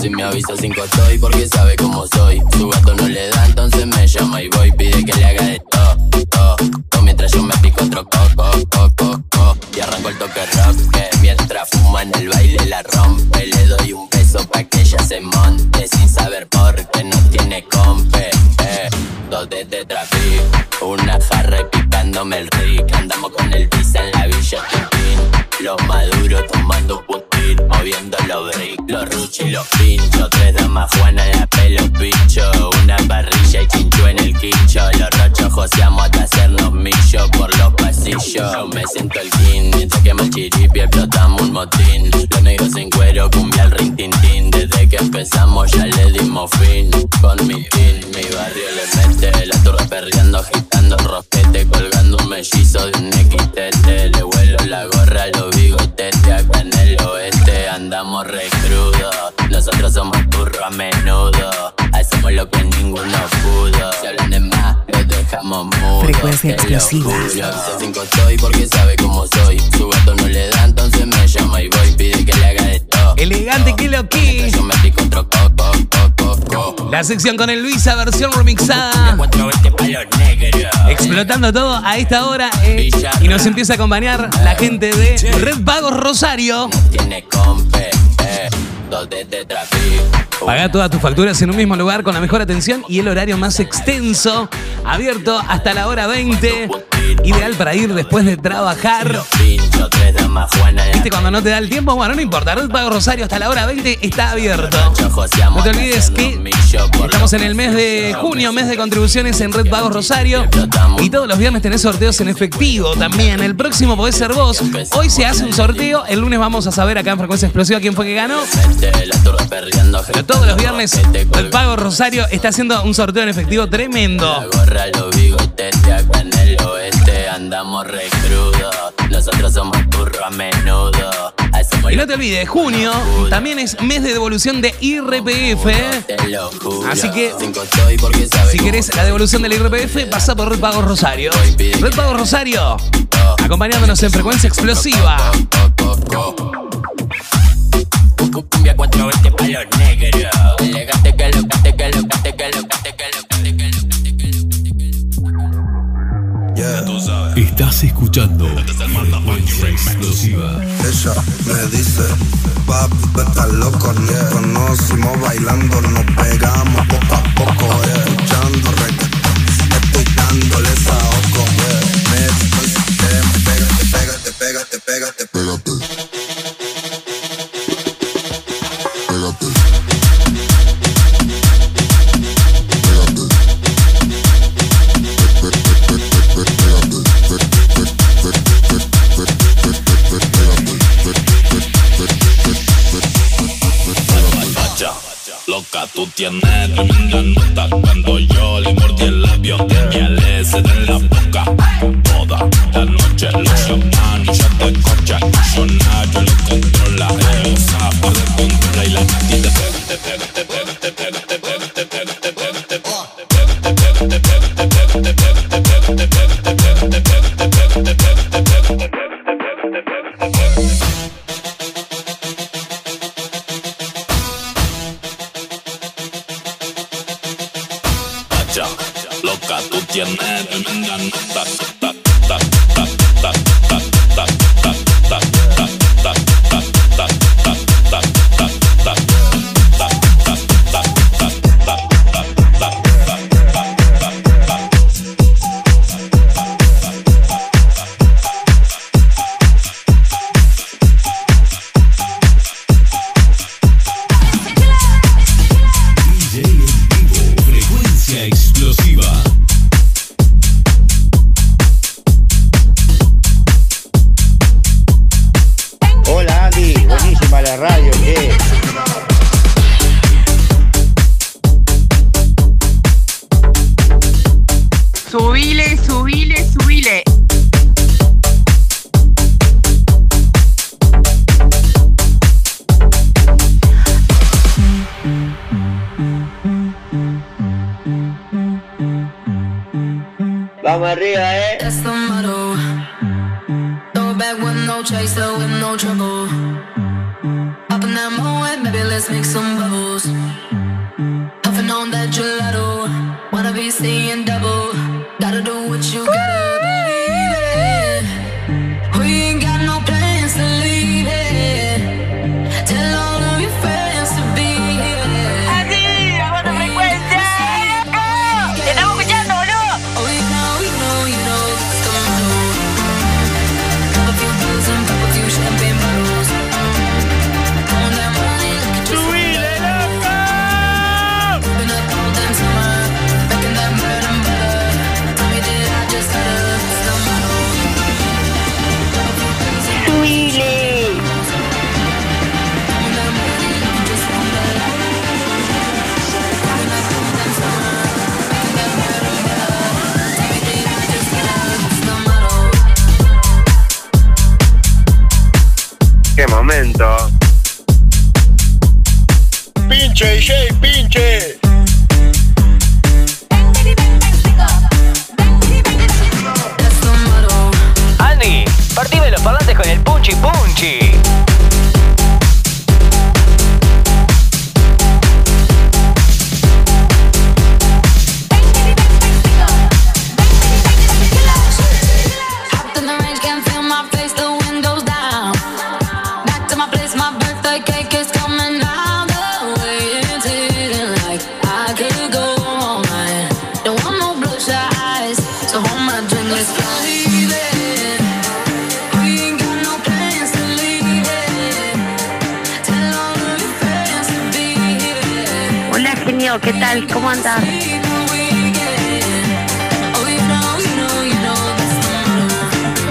Si 0.00 0.10
me 0.10 0.22
avisa 0.22 0.54
cinco 0.58 0.82
estoy 0.84 1.18
porque 1.18 1.46
sabe 1.46 1.76
cómo 1.76 2.06
soy. 2.08 2.42
Su 2.56 2.68
gato 2.68 2.94
no 2.94 3.08
le 3.08 3.28
da, 3.28 3.46
entonces 3.46 3.86
me 3.86 4.06
llama 4.06 4.42
y 4.42 4.48
voy. 4.48 4.72
Pide 4.72 5.04
que 5.04 5.12
le 5.12 5.24
haga 5.24 5.56
todo. 5.70 5.96
todo 6.30 7.02
mientras 7.02 7.32
yo 7.32 7.42
me 7.42 7.54
pico 7.58 7.84
otro 7.84 8.04
coco, 8.04 8.50
coco, 8.70 9.22
coco. 9.30 9.56
Y 9.76 9.80
arranco 9.80 10.08
el 10.08 10.18
toque 10.18 10.40
rock. 10.46 10.76
mientras 11.20 11.68
fuma 11.70 12.02
en 12.02 12.14
el 12.16 12.28
baile 12.28 12.66
la 12.66 12.82
rompe. 12.82 13.46
Le 13.46 13.66
doy 13.66 13.92
un 13.92 14.08
beso 14.10 14.46
pa' 14.48 14.64
que 14.64 14.80
ella 14.80 14.98
se 14.98 15.20
monte. 15.20 15.86
Sin 15.88 16.08
saber 16.08 16.48
por 16.48 16.74
qué 16.90 17.04
no 17.04 17.16
tiene 17.30 17.64
compe. 17.64 18.30
Eh. 18.64 18.88
Dos 19.30 19.48
de 19.48 19.64
tetrapic, 19.64 20.82
una 20.82 21.18
jarra 21.20 21.60
y 21.60 21.64
picándome 21.64 22.38
el 22.38 22.48
rick. 22.48 22.92
Andamos 22.94 23.32
con 23.32 23.52
el 23.52 23.68
pizza 23.68 24.00
en 24.00 24.10
la 24.12 24.26
villa. 24.26 24.62
Los 25.60 25.80
maduros 25.86 26.44
tomando 26.52 27.04
y 29.40 29.50
los 29.50 29.66
pinchos. 29.78 30.28
Tres 30.30 30.54
damas 30.54 30.90
Juana, 30.96 31.24
la 31.28 31.46
pelo 31.46 31.90
pincho. 31.92 32.70
Una 32.82 32.96
parrilla 33.08 33.62
y 33.62 33.66
chincho 33.68 34.08
en 34.08 34.18
el 34.18 34.36
quincho. 34.38 34.80
Los 34.98 35.10
rochos 35.18 35.52
joseamos 35.52 36.02
hasta 36.04 36.24
hacernos 36.24 36.72
millo 36.72 37.30
por 37.38 37.56
los 37.58 37.72
pasillos. 37.74 38.68
Me 38.74 38.82
siento 38.86 39.20
el 39.20 39.30
king, 39.30 39.70
mientras 39.76 40.02
que 40.02 40.50
chiripi 40.50 40.80
explotamos 40.80 41.42
un 41.42 41.52
motín. 41.52 42.10
Los 42.30 42.42
negros 42.42 42.76
en 42.76 42.90
cuero, 42.90 43.30
cumbia 43.30 43.62
al 43.62 43.70
ring 43.70 43.96
tintín. 43.96 44.50
Desde 44.50 44.88
que 44.88 44.96
empezamos 44.96 45.70
ya 45.72 45.86
le 45.86 46.12
dimos 46.12 46.50
fin. 46.60 46.90
Con 47.20 47.46
mi 47.46 47.64
kin, 47.68 48.00
mi 48.14 48.24
barrio 48.34 48.66
le 48.76 49.08
mete. 49.08 49.46
La 49.46 49.62
torre 49.62 49.86
perreando, 49.86 50.38
agitando 50.38 50.96
el 50.96 51.04
rosquete. 51.04 51.66
Colgando 51.68 52.16
un 52.18 52.28
mellizo 52.28 52.86
de 52.86 52.98
un 52.98 53.12
equitete. 53.12 54.10
Le 54.10 54.22
vuelo 54.22 54.58
la 54.66 54.84
gorra 54.86 55.22
a 55.22 55.38
los 55.38 55.56
bigotes. 55.56 56.16
Acá 56.24 56.60
en 56.60 56.72
el 56.78 57.00
oeste 57.02 57.68
andamos 57.68 58.26
re 58.26 58.41
lo 62.32 62.48
que 62.50 62.62
ninguno 62.64 63.18
pudo. 63.42 63.92
Si 64.00 64.06
hablan 64.06 64.30
de 64.30 64.40
más, 64.40 64.76
los 64.88 65.08
dejamos 65.08 65.66
mudos. 65.66 66.04
Frecuencia 66.04 66.52
explosiva. 66.52 67.12
cinco 67.78 68.02
soy 68.16 68.36
porque 68.38 68.66
sabe 68.66 68.96
cómo 68.96 69.26
soy. 69.26 69.58
Su 69.76 69.88
gato 69.88 70.14
no 70.14 70.26
le 70.28 70.48
da, 70.48 70.64
entonces 70.64 71.06
me 71.06 71.26
llama 71.26 71.62
y 71.62 71.68
voy. 71.68 71.92
Pide 71.96 72.24
que 72.24 72.32
le 72.32 72.46
haga 72.46 72.84
todo. 72.90 73.14
Elegante 73.16 73.74
que 73.76 73.88
lo 73.88 74.08
que. 74.08 74.50
Yo 74.50 74.62
me 74.62 74.74
pico 74.78 75.02
otro 75.04 75.28
coco, 75.28 75.72
coco, 76.16 76.40
coco. 76.46 76.88
La 76.90 77.04
sección 77.04 77.36
con 77.36 77.50
el 77.50 77.62
Luisa, 77.62 77.94
versión 77.96 78.32
remixada. 78.32 79.16
Explotando 80.88 81.52
todo 81.52 81.80
a 81.84 81.96
esta 81.98 82.26
hora. 82.26 82.50
eh, 82.64 82.90
y 83.20 83.28
nos 83.28 83.44
empieza 83.46 83.74
a 83.74 83.76
acompañar 83.76 84.30
la 84.42 84.54
gente 84.54 84.90
de 84.94 85.16
Red 85.38 85.64
Pagos 85.64 85.96
Rosario. 85.96 86.68
Tiene 86.90 87.24
compe, 87.24 87.90
eh. 88.24 88.48
Tetrapic. 89.00 90.38
Paga 90.44 90.70
todas 90.70 90.90
tus 90.90 91.00
facturas 91.00 91.40
en 91.40 91.50
un 91.50 91.56
mismo 91.56 91.76
lugar 91.76 92.02
con 92.02 92.14
la 92.14 92.20
mejor 92.20 92.42
atención 92.42 92.84
y 92.88 92.98
el 92.98 93.08
horario 93.08 93.38
más 93.38 93.58
extenso. 93.58 94.48
Abierto 94.84 95.40
hasta 95.48 95.72
la 95.72 95.88
hora 95.88 96.06
20. 96.06 96.91
Ideal 97.24 97.54
para 97.54 97.74
ir 97.74 97.94
después 97.94 98.24
de 98.24 98.36
trabajar. 98.36 99.22
¿Viste 100.92 101.10
cuando 101.10 101.30
no 101.30 101.42
te 101.42 101.50
da 101.50 101.58
el 101.58 101.68
tiempo? 101.68 101.94
Bueno, 101.94 102.14
no 102.14 102.20
importa. 102.20 102.54
Red 102.54 102.68
Pago 102.68 102.90
Rosario 102.90 103.24
hasta 103.24 103.38
la 103.38 103.48
hora 103.48 103.66
20 103.66 103.98
está 104.02 104.30
abierto. 104.30 104.76
No 105.54 105.62
te 105.62 105.70
olvides 105.70 106.10
que 106.10 106.38
estamos 107.04 107.32
en 107.32 107.42
el 107.42 107.54
mes 107.54 107.74
de 107.74 108.14
junio, 108.20 108.52
mes 108.52 108.68
de 108.68 108.76
contribuciones 108.76 109.40
en 109.40 109.52
Red 109.52 109.68
Pagos 109.68 109.92
Rosario. 109.92 110.48
Y 111.00 111.10
todos 111.10 111.28
los 111.28 111.38
viernes 111.38 111.62
tenés 111.62 111.82
sorteos 111.82 112.20
en 112.20 112.28
efectivo 112.28 112.96
también. 112.96 113.40
El 113.40 113.54
próximo 113.54 113.96
podés 113.96 114.16
ser 114.16 114.32
vos. 114.32 114.62
Hoy 114.94 115.10
se 115.10 115.24
hace 115.24 115.44
un 115.44 115.52
sorteo. 115.52 116.04
El 116.06 116.20
lunes 116.20 116.38
vamos 116.38 116.66
a 116.66 116.72
saber 116.72 116.98
acá 116.98 117.12
en 117.12 117.18
Frecuencia 117.18 117.46
Explosiva 117.46 117.80
quién 117.80 117.94
fue 117.94 118.06
que 118.06 118.14
ganó. 118.14 118.38
Pero 120.06 120.24
todos 120.24 120.46
los 120.46 120.56
viernes 120.56 121.00
Red 121.30 121.50
Pago 121.50 121.76
Rosario 121.76 122.26
está 122.30 122.48
haciendo 122.48 122.82
un 122.82 122.94
sorteo 122.94 123.22
en 123.22 123.28
efectivo 123.28 123.68
tremendo. 123.68 124.50
Andamos 127.32 127.86
re 127.86 128.08
crudos. 128.26 128.74
Nosotros 129.10 129.54
somos 129.54 129.76
burro 129.86 130.24
a 130.24 130.30
menudo. 130.30 130.92
Y 131.90 131.96
no 131.96 132.06
te 132.06 132.14
olvides, 132.14 132.48
junio 132.48 132.92
también 133.30 133.58
es 133.58 133.80
mes 133.80 134.02
de 134.02 134.12
devolución 134.12 134.60
de 134.60 134.74
IRPF. 134.80 135.66
¿eh? 135.66 136.04
Así 136.90 137.10
que, 137.10 137.32
si 138.50 138.58
querés 138.58 138.94
la 138.94 139.04
devolución 139.04 139.42
del 139.42 139.54
IRPF, 139.54 140.10
pasa 140.10 140.34
por 140.34 140.50
Red 140.50 140.60
Pago 140.60 140.82
Rosario. 140.82 141.30
Red 141.58 141.94
Pago 141.94 142.14
Rosario, 142.14 142.76
acompañándonos 143.42 144.02
en 144.02 144.10
frecuencia 144.10 144.48
explosiva. 144.48 145.16
Cumbia 148.50 148.76
Estás 157.36 157.82
escuchando 157.84 158.46
Frecuencia 158.46 159.68
Explosiva. 159.68 160.60
Ella 160.84 161.14
me 161.46 161.76
dice, 161.76 162.02
papi, 162.66 162.96
tú 163.14 163.20
estás 163.20 163.48
loco, 163.52 163.92
nos 163.94 164.24
conocimos 164.32 165.20
bailando, 165.20 165.80
nos 165.80 166.04
pegamos 166.04 166.86
poco 166.86 167.14
a 167.14 167.34
poco, 167.34 167.84
yeah. 167.84 168.04
escuchando 168.04 168.72
reggaetón, 168.72 169.46
estoy 169.82 170.14
dándole 170.14 170.76
saoco, 170.76 171.44
yeah. 171.56 172.10
me 172.10 172.26
estoy 172.26 172.68
sistema, 172.68 173.32
pégate, 173.44 173.84
pégate, 173.84 174.32
pégate, 174.32 174.78
pégate, 174.80 175.26
pégate. 175.26 175.31
preparando 175.31 175.31
tiene 196.14 196.40
tremenda 196.74 197.68
nota. 197.68 197.91
¿qué 406.40 406.52
tal? 406.54 406.86
¿Cómo 406.86 407.10
andas? 407.10 407.42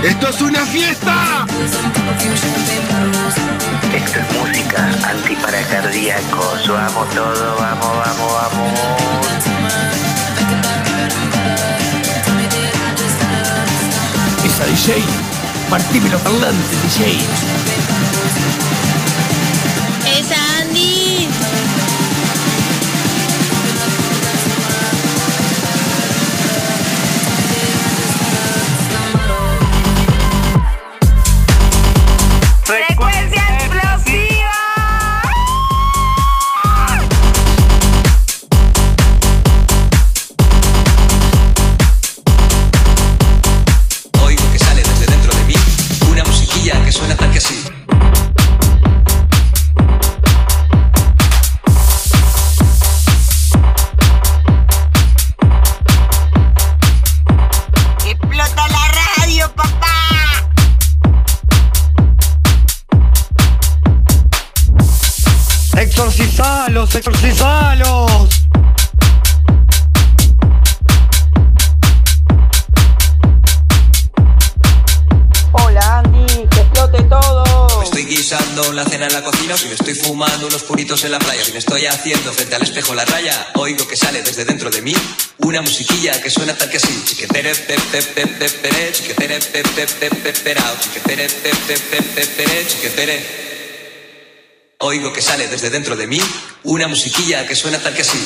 ¡Esto 0.03 0.29
es 0.29 0.41
una 0.41 0.65
fiesta! 0.65 1.45
Esto 3.93 4.19
es 4.19 4.37
música 4.37 4.89
antiparacardíaco. 5.09 6.57
Vamos 6.67 7.09
todo, 7.09 7.55
vamos, 7.57 7.97
vamos, 7.97 8.33
vamos. 8.33 8.73
Esa 14.45 14.65
DJ, 14.65 15.03
partime 15.69 16.09
los 16.09 16.23
DJ. 16.83 17.60
Haciendo 81.91 82.33
frente 82.33 82.55
al 82.55 82.63
espejo 82.63 82.95
la 82.95 83.05
raya, 83.05 83.51
oigo 83.55 83.87
que 83.87 83.95
sale 83.95 84.21
desde 84.21 84.45
dentro 84.45 84.69
de 84.69 84.81
mí 84.81 84.93
una 85.39 85.61
musiquilla 85.61 86.21
que 86.21 86.29
suena 86.29 86.55
tal 86.55 86.69
que 86.69 86.77
así. 86.77 87.03
Chiquetere, 87.05 87.53
pe, 87.55 87.75
pe, 87.91 88.01
pe, 88.01 88.27
pe, 88.27 88.49
pere, 88.49 88.91
chiquetere, 88.91 89.39
pe, 89.39 89.63
pe, 89.63 89.87
pe, 89.87 90.09
pe, 90.09 90.33
perao, 90.33 90.75
chiquetere, 90.79 91.27
pe, 91.27 91.51
pe, 91.67 91.75
pe, 91.77 92.01
pe, 92.01 92.25
pere, 92.25 92.67
chiquetere. 92.67 93.25
Oigo 94.79 95.13
que 95.13 95.21
sale 95.21 95.47
desde 95.47 95.69
dentro 95.69 95.95
de 95.95 96.07
mí 96.07 96.19
una 96.63 96.87
musiquilla 96.87 97.45
que 97.45 97.55
suena 97.55 97.79
tal 97.79 97.93
que 97.93 98.01
así. 98.01 98.25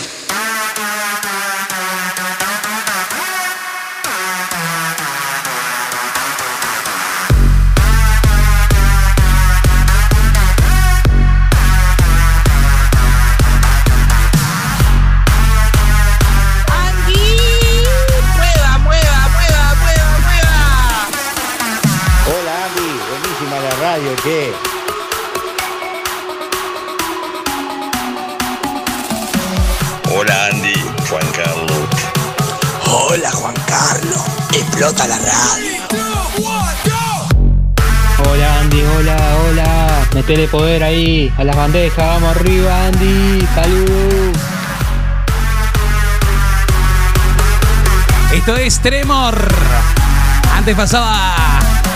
Explota 34.86 35.08
la 35.08 35.18
radio. 35.18 35.72
Hola 38.30 38.60
Andy, 38.60 38.82
hola, 38.82 39.18
hola. 39.44 40.08
Metele 40.14 40.48
poder 40.48 40.84
ahí, 40.84 41.32
a 41.38 41.44
las 41.44 41.56
bandejas, 41.56 42.06
vamos 42.06 42.36
arriba 42.36 42.88
Andy, 42.88 43.48
saludos. 43.56 44.38
Esto 48.34 48.56
es 48.58 48.80
Tremor. 48.80 49.36
Antes 50.54 50.76
pasaba. 50.76 51.36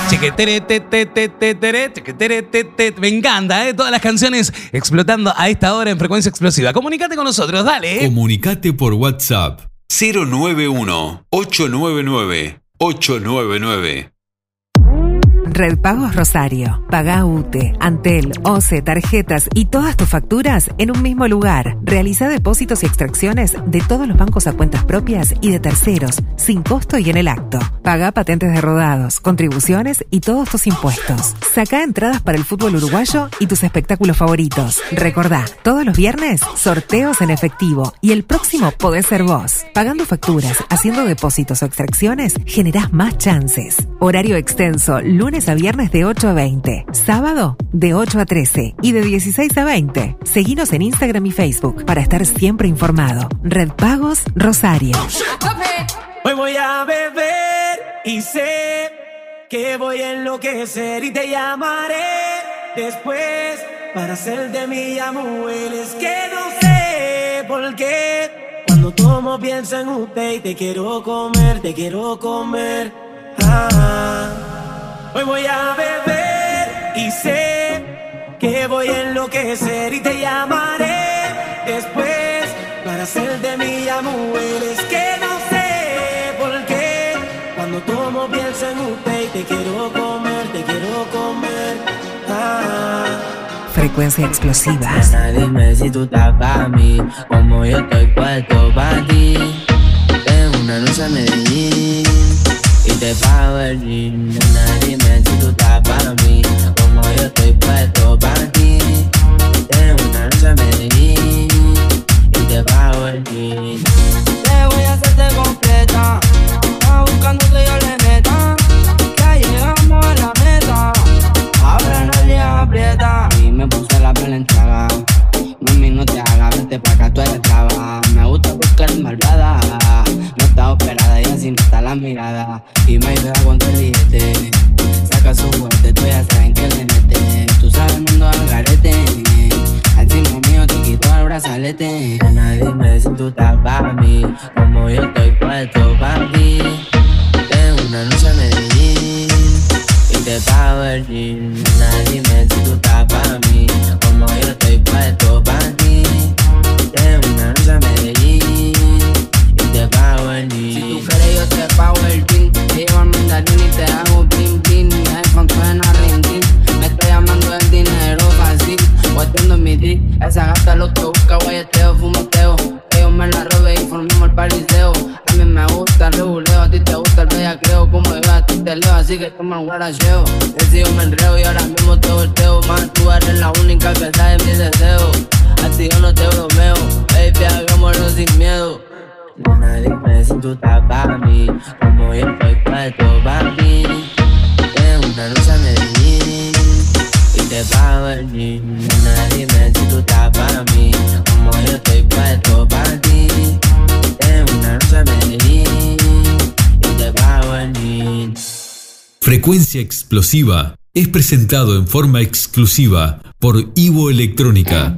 Chiquetere, 0.10 0.62
te, 0.62 0.80
te, 0.80 1.06
te, 1.06 1.30
te, 1.30 1.54
tere, 1.54 1.94
chiquetere, 1.94 2.42
te, 2.42 2.64
te. 2.64 2.92
Me 2.94 3.10
encanta, 3.10 3.68
¿eh? 3.68 3.76
Todas 3.76 3.92
las 3.92 4.02
canciones 4.02 4.52
explotando 4.72 5.32
a 5.38 5.50
esta 5.50 5.76
hora 5.76 5.92
en 5.92 6.00
frecuencia 6.00 6.30
explosiva. 6.30 6.74
Comunicate 6.74 7.16
con 7.16 7.26
nosotros, 7.26 7.64
dale. 7.64 8.06
Comunicate 8.06 8.74
por 8.74 8.94
WhatsApp 8.94 9.62
091 9.88 11.26
899 11.30 12.69
899. 12.82 14.10
Red 15.60 15.80
Pagos 15.80 16.16
Rosario. 16.16 16.82
Paga 16.90 17.26
UTE, 17.26 17.74
Antel, 17.82 18.32
OCE, 18.44 18.82
tarjetas 18.82 19.50
y 19.54 19.66
todas 19.66 19.98
tus 19.98 20.08
facturas 20.08 20.70
en 20.78 20.90
un 20.90 21.02
mismo 21.02 21.28
lugar. 21.28 21.76
Realiza 21.84 22.30
depósitos 22.30 22.82
y 22.82 22.86
extracciones 22.86 23.58
de 23.66 23.82
todos 23.82 24.08
los 24.08 24.18
bancos 24.18 24.48
a 24.48 24.54
cuentas 24.54 24.86
propias 24.86 25.34
y 25.42 25.52
de 25.52 25.60
terceros, 25.60 26.24
sin 26.38 26.64
costo 26.64 26.98
y 26.98 27.10
en 27.10 27.18
el 27.18 27.28
acto. 27.28 27.60
Paga 27.84 28.14
patentes 28.14 28.54
de 28.54 28.62
rodados, 28.62 29.20
contribuciones 29.20 30.06
y 30.10 30.22
todos 30.22 30.48
tus 30.48 30.66
impuestos. 30.66 31.36
Saca 31.54 31.84
entradas 31.84 32.22
para 32.22 32.38
el 32.38 32.46
fútbol 32.46 32.78
uruguayo 32.78 33.28
y 33.42 33.48
tus 33.48 33.62
espectáculos 33.66 34.16
favoritos. 34.16 34.80
Recordá, 34.94 35.44
todos 35.62 35.84
los 35.84 35.98
viernes, 35.98 36.40
sorteos 36.56 37.20
en 37.20 37.32
efectivo 37.32 37.92
y 38.00 38.14
el 38.14 38.24
próximo 38.24 38.72
podés 38.72 39.08
ser 39.08 39.24
vos. 39.24 39.66
Pagando 39.74 40.06
facturas, 40.06 40.64
haciendo 40.70 41.04
depósitos 41.04 41.62
o 41.64 41.66
extracciones, 41.66 42.36
generás 42.46 42.94
más 42.94 43.18
chances. 43.18 43.76
Horario 44.00 44.38
extenso, 44.38 45.02
lunes 45.02 45.49
viernes 45.56 45.92
de 45.92 46.06
8 46.06 46.30
a 46.30 46.34
20, 46.34 46.86
sábado 46.92 47.58
de 47.72 47.94
8 47.94 48.20
a 48.20 48.26
13 48.26 48.76
y 48.82 48.92
de 48.92 49.02
16 49.02 49.58
a 49.58 49.66
20. 49.66 50.18
Seguinos 50.24 50.74
en 50.74 50.82
Instagram 50.82 51.26
y 51.26 51.32
Facebook 51.32 51.86
para 51.86 52.02
estar 52.02 52.26
siempre 52.26 52.68
informado. 52.68 53.28
Red 53.44 53.70
Pagos 53.74 54.24
Rosario. 54.36 54.98
Hoy 56.24 56.34
voy 56.34 56.56
a 56.58 56.84
beber 56.84 57.80
y 58.06 58.22
sé 58.22 58.92
que 59.50 59.78
voy 59.78 60.02
a 60.02 60.14
enloquecer 60.14 61.04
y 61.04 61.12
te 61.12 61.30
llamaré 61.30 61.96
después 62.76 63.60
para 63.94 64.14
hacer 64.14 64.52
de 64.52 64.68
mi 64.68 65.00
amor. 65.00 65.50
Es 65.50 65.96
que 65.96 66.16
no 66.34 66.60
sé 66.62 67.46
por 67.48 67.76
qué 67.76 68.30
cuando 68.68 68.92
tomo 68.92 69.40
pienso 69.40 69.80
en 69.80 69.90
usted 69.90 70.34
y 70.34 70.40
te 70.40 70.56
quiero 70.56 71.02
comer, 71.04 71.62
te 71.62 71.74
quiero 71.74 72.20
comer. 72.20 72.92
Ah. 73.44 74.59
Hoy 75.12 75.24
voy 75.24 75.46
a 75.46 75.76
beber 75.76 76.94
y 76.96 77.10
sé 77.10 77.84
que 78.40 78.68
voy 78.68 78.88
a 78.90 79.10
enloquecer 79.10 79.92
y 79.92 80.02
te 80.02 80.20
llamaré 80.20 81.34
después 81.66 82.46
para 82.86 83.04
hacer 83.04 83.40
de 83.42 83.58
mi 83.58 83.90
amor. 83.90 84.38
Es 84.38 84.82
que 84.84 85.16
no 85.20 85.40
sé 85.50 86.36
por 86.40 86.66
qué 86.68 87.14
cuando 87.56 87.80
tomo 87.82 88.28
pienso 88.28 88.70
en 88.70 88.80
usted 88.80 89.24
y 89.24 89.28
te 89.30 89.44
quiero 89.46 89.92
comer, 89.92 90.48
te 90.54 90.64
quiero 90.64 91.06
comer. 91.12 91.78
Ah. 92.28 93.06
Frecuencia 93.74 94.28
explosiva. 94.28 94.92
Nena, 94.92 95.32
dime 95.32 95.76
si 95.76 95.90
tú 95.90 96.04
estás 96.04 96.34
para 96.38 96.70
mí, 96.70 97.02
como 97.28 97.66
yo 97.66 97.80
estoy 97.80 98.08
puesto 98.08 98.72
para 98.76 99.04
ti. 99.08 99.38
Tengo 100.26 100.60
una 100.60 100.80
noche 100.80 101.04
a 101.04 101.10
Medellín 101.10 102.29
te 103.00 103.16
pago 103.16 103.60
el 103.60 103.80
gym. 103.80 104.30
Nena, 104.30 104.66
dime 104.86 105.22
si 105.26 105.38
tú 105.40 105.50
estás 105.50 105.82
para 105.82 106.14
mí, 106.26 106.42
como 106.82 107.02
yo 107.16 107.24
estoy 107.24 107.54
puesto 107.54 108.20
para 108.20 108.52
ti. 108.52 108.78
Tengo 109.70 110.04
una 110.10 110.24
noche 110.26 110.48
a 110.48 110.56
Medellín 110.56 111.48
y 112.28 112.40
te 112.48 112.64
pago 112.64 113.08
el 113.08 113.24
gym. 113.24 113.82
Te 114.44 114.66
voy 114.76 114.84
a 114.84 114.94
hacerte 114.94 115.36
completa. 115.36 116.20
Está 116.62 117.02
buscando 117.04 117.46
que 117.46 117.66
yo 117.66 117.78
le 117.78 118.10
meta. 118.10 118.56
Ya 119.18 119.36
llegamos 119.36 120.06
a 120.06 120.16
la 120.16 120.34
meta. 120.44 120.94
Ahora 121.64 122.06
nadie 122.06 122.40
aprieta. 122.40 123.30
Y 123.42 123.50
me 123.50 123.66
puse 123.68 124.00
la 124.02 124.14
piel 124.14 124.34
entrada. 124.34 124.88
Mami, 125.62 125.90
no 125.90 126.06
te 126.06 126.20
hagas, 126.20 126.49
vente 126.70 126.80
pa' 126.80 126.92
acá, 126.92 127.14
tú 127.14 127.22
eres 127.22 127.42
traba. 127.42 128.02
Me 128.14 128.26
gusta 128.26 128.56
eres 128.80 129.00
malvada. 129.00 129.60
No 130.38 130.46
está 130.46 130.72
operada 130.72 131.22
y 131.22 131.26
así 131.26 131.52
no 131.52 131.58
está 131.64 131.82
la 131.82 131.96
mirada. 131.96 132.64
Y 132.88 132.98
me 133.00 133.08
ayuda 133.08 133.34
con 133.44 133.58
tu 133.58 133.66
billete. 133.68 134.52
Saca 135.12 135.34
su 135.34 135.44
juguete, 135.52 135.94
tú 135.94 136.06
ya 136.06 136.24
saben 136.30 136.54
que 136.54 136.68
le 136.68 136.86
mete. 136.86 137.48
Tú 137.60 137.70
sabes 137.70 137.96
el 137.96 138.04
mundo 138.04 138.28
al 138.28 138.48
garete. 138.48 138.94
Encima 139.98 140.40
mío 140.48 140.68
te 140.68 140.76
quito 140.82 141.10
el 141.16 141.26
brazalete. 141.26 142.20
Nena, 142.24 142.52
dime 142.52 143.00
si 143.00 143.10
tú 143.10 143.28
estás 143.28 143.58
para 143.64 143.94
mí. 143.94 144.24
Como 144.56 144.90
yo 144.90 145.04
estoy 145.04 145.32
puesto 145.32 145.98
para 146.00 146.32
ti. 146.32 146.60
Tengo 147.50 147.88
una 147.90 148.06
noche 148.06 148.30
a 148.30 148.34
Medellín 148.34 149.28
y 150.12 150.18
te 150.24 150.40
pago 150.42 150.84
el 150.84 151.08
gym. 151.08 151.54
Nena, 151.54 151.90
dime 152.12 152.48
si 152.50 152.60
tú 152.64 152.74
estás 152.74 153.06
para 153.06 153.40
mí, 153.52 153.68
como 154.06 154.26
yo 154.28 154.50
estoy 154.50 154.78
puesto 154.80 155.44
para 155.44 155.72
ti. 155.72 156.09
Tengo 157.40 157.52
una 157.52 157.54
noche 157.54 157.72
a 157.72 157.80
Medellín 157.80 158.74
y 159.52 159.64
te 159.72 159.88
pago 159.88 160.32
el 160.32 160.50
gym. 160.50 160.74
Si 160.74 160.82
tú 160.82 161.08
quieres 161.08 161.36
yo 161.36 161.48
te 161.48 161.76
pago 161.76 161.96
el 162.08 162.26
gym. 162.26 162.52
Te 162.52 162.76
llevo 162.76 163.00
al 163.00 163.06
mandarín 163.08 163.60
y 163.60 163.76
te 163.76 163.86
hago 163.86 164.26
bling 164.26 164.62
bling. 164.64 164.88
Mi 164.90 165.08
iPhone 165.08 165.48
suena 165.50 165.94
ring 165.94 166.24
ring. 166.26 166.44
Me 166.80 166.88
estoy 166.88 167.10
llamando 167.10 167.56
el 167.56 167.72
dinero 167.72 168.30
fácil. 168.32 168.78
Guateando 169.14 169.58
mi 169.58 169.78
drip. 169.78 170.22
Esa 170.22 170.48
gata 170.48 170.76
lo 170.76 170.94
que 170.94 171.02
busca 171.02 171.38
guayeteo, 171.38 171.96
fumeteo. 171.96 172.56
Ellos 172.98 173.12
me 173.12 173.28
la 173.28 173.46
robe 173.46 173.74
y 173.74 173.88
formamos 173.88 174.30
el 174.30 174.36
pariseo. 174.36 174.92
A 175.28 175.34
mí 175.34 175.46
me 175.46 175.66
gusta 175.68 176.08
el 176.08 176.14
reguleo, 176.14 176.62
a 176.62 176.70
ti 176.70 176.80
te 176.82 176.96
gusta 176.96 177.22
el 177.22 177.28
bellacreo. 177.30 177.90
Como 177.90 178.16
yo 178.16 178.32
a 178.34 178.46
ti 178.46 178.58
te 178.58 178.76
leo, 178.76 178.94
así 178.96 179.18
que 179.18 179.32
toma 179.32 179.60
el 179.60 179.66
guaracheo. 179.66 180.26
Decido 180.58 180.92
me 180.92 181.04
enreo 181.04 181.40
y 181.40 181.44
ahora 181.44 181.64
mismo 181.64 181.98
te 181.98 182.10
volteo. 182.12 182.60
Man, 182.68 182.92
tú 182.94 183.10
eres 183.10 183.40
la 183.40 183.52
única 183.62 183.94
que 183.94 184.12
sabe 184.14 184.38
mis 184.44 184.58
deseos. 184.58 185.39
A 185.64 185.70
ti 185.70 185.90
yo 185.92 186.00
no 186.00 186.14
te 186.14 186.28
bromeo, 186.28 186.76
baby, 187.14 187.46
hagámoslo 187.46 188.10
sin 188.10 188.38
miedo. 188.38 188.82
Nena, 189.38 189.76
dime 189.76 190.24
si 190.24 190.34
tú 190.42 190.52
estás 190.52 190.82
para 190.88 191.18
mí, 191.18 191.48
como 191.80 192.14
yo 192.14 192.28
estoy 192.30 192.56
puesto 192.66 193.24
para 193.24 193.56
ti. 193.56 193.84
Tengo 194.76 195.08
una 195.14 195.30
noche 195.30 195.52
a 195.52 195.58
Medellín 195.58 196.52
y 197.36 197.42
te 197.50 197.64
pago 197.72 198.08
el 198.08 198.32
gym. 198.32 198.78
Nena, 198.78 199.28
dime 199.36 199.72
si 199.74 199.86
tú 199.88 200.00
estás 200.00 200.30
para 200.32 200.64
mí, 200.76 200.92
como 201.30 201.52
yo 201.66 201.76
estoy 201.76 202.04
puesto 202.04 202.68
para 202.68 203.02
ti. 203.02 203.28
Tengo 204.20 204.52
una 204.60 204.74
noche 204.74 204.98
a 204.98 205.04
Medellín 205.04 205.98
y 206.76 206.88
te 206.98 207.14
pago 207.14 207.56
el 207.56 207.74
gym. 207.74 208.34
Frecuencia 209.22 209.82
explosiva 209.82 210.76
es 210.94 211.08
presentado 211.08 211.78
en 211.78 211.88
forma 211.88 212.22
exclusiva 212.22 213.22
por 213.40 213.72
Ivo 213.76 214.10
Electrónica. 214.10 214.98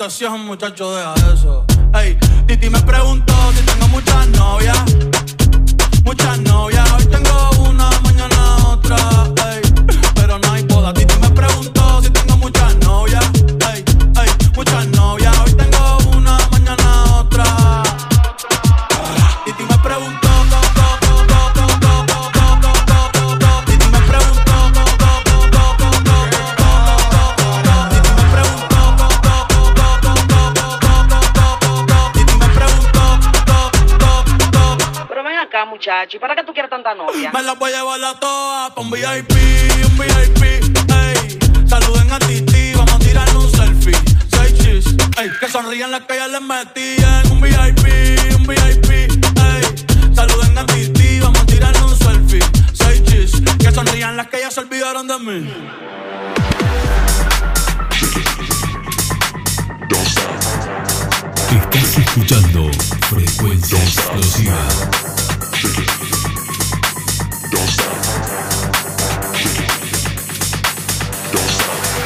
invitación, 0.00 0.46
muchacho, 0.46 0.94
deja 0.94 1.12
eso. 1.30 1.66
Ey, 1.92 2.16
novia? 36.94 37.30
Me 37.32 37.42
la 37.42 37.54
voy 37.54 37.72
a 37.72 37.78
llevar 37.78 38.04
a 38.04 38.14
todas 38.18 38.70
pa' 38.70 38.80
un 38.80 38.90
VIP, 38.90 39.32
un 39.86 39.98
VIP, 39.98 40.42
ey. 40.42 41.38
Saluden 41.68 42.12
a 42.12 42.18
Titi, 42.18 42.72
vamos 42.74 42.94
a 42.94 42.98
tirar 42.98 43.36
un 43.36 43.50
selfie. 43.50 43.96
Seis 44.30 44.54
chis, 44.58 44.94
ey. 45.18 45.30
Que 45.40 45.48
sonrían 45.48 45.90
las 45.90 46.02
que 46.02 46.16
ya 46.16 46.28
les 46.28 46.42
metían. 46.42 47.30
Un 47.30 47.40
VIP, 47.40 48.36
un 48.36 48.46
VIP, 48.46 48.90
ey. 48.90 50.14
Saluden 50.14 50.58
a 50.58 50.66
Titi, 50.66 51.20
vamos 51.20 51.40
a 51.40 51.46
tirar 51.46 51.76
un 51.82 51.96
selfie. 51.96 52.40
Seis 52.72 53.02
chis, 53.04 53.32
que 53.58 53.72
sonrían 53.72 54.16
las 54.16 54.28
que 54.28 54.40
ya 54.40 54.50
se 54.50 54.60
olvidaron 54.60 55.06
de 55.06 55.18
mí. 55.18 55.50
Estás 61.50 61.98
escuchando 61.98 62.70
Frecuencia 63.08 63.78
Explosiva. 63.78 65.09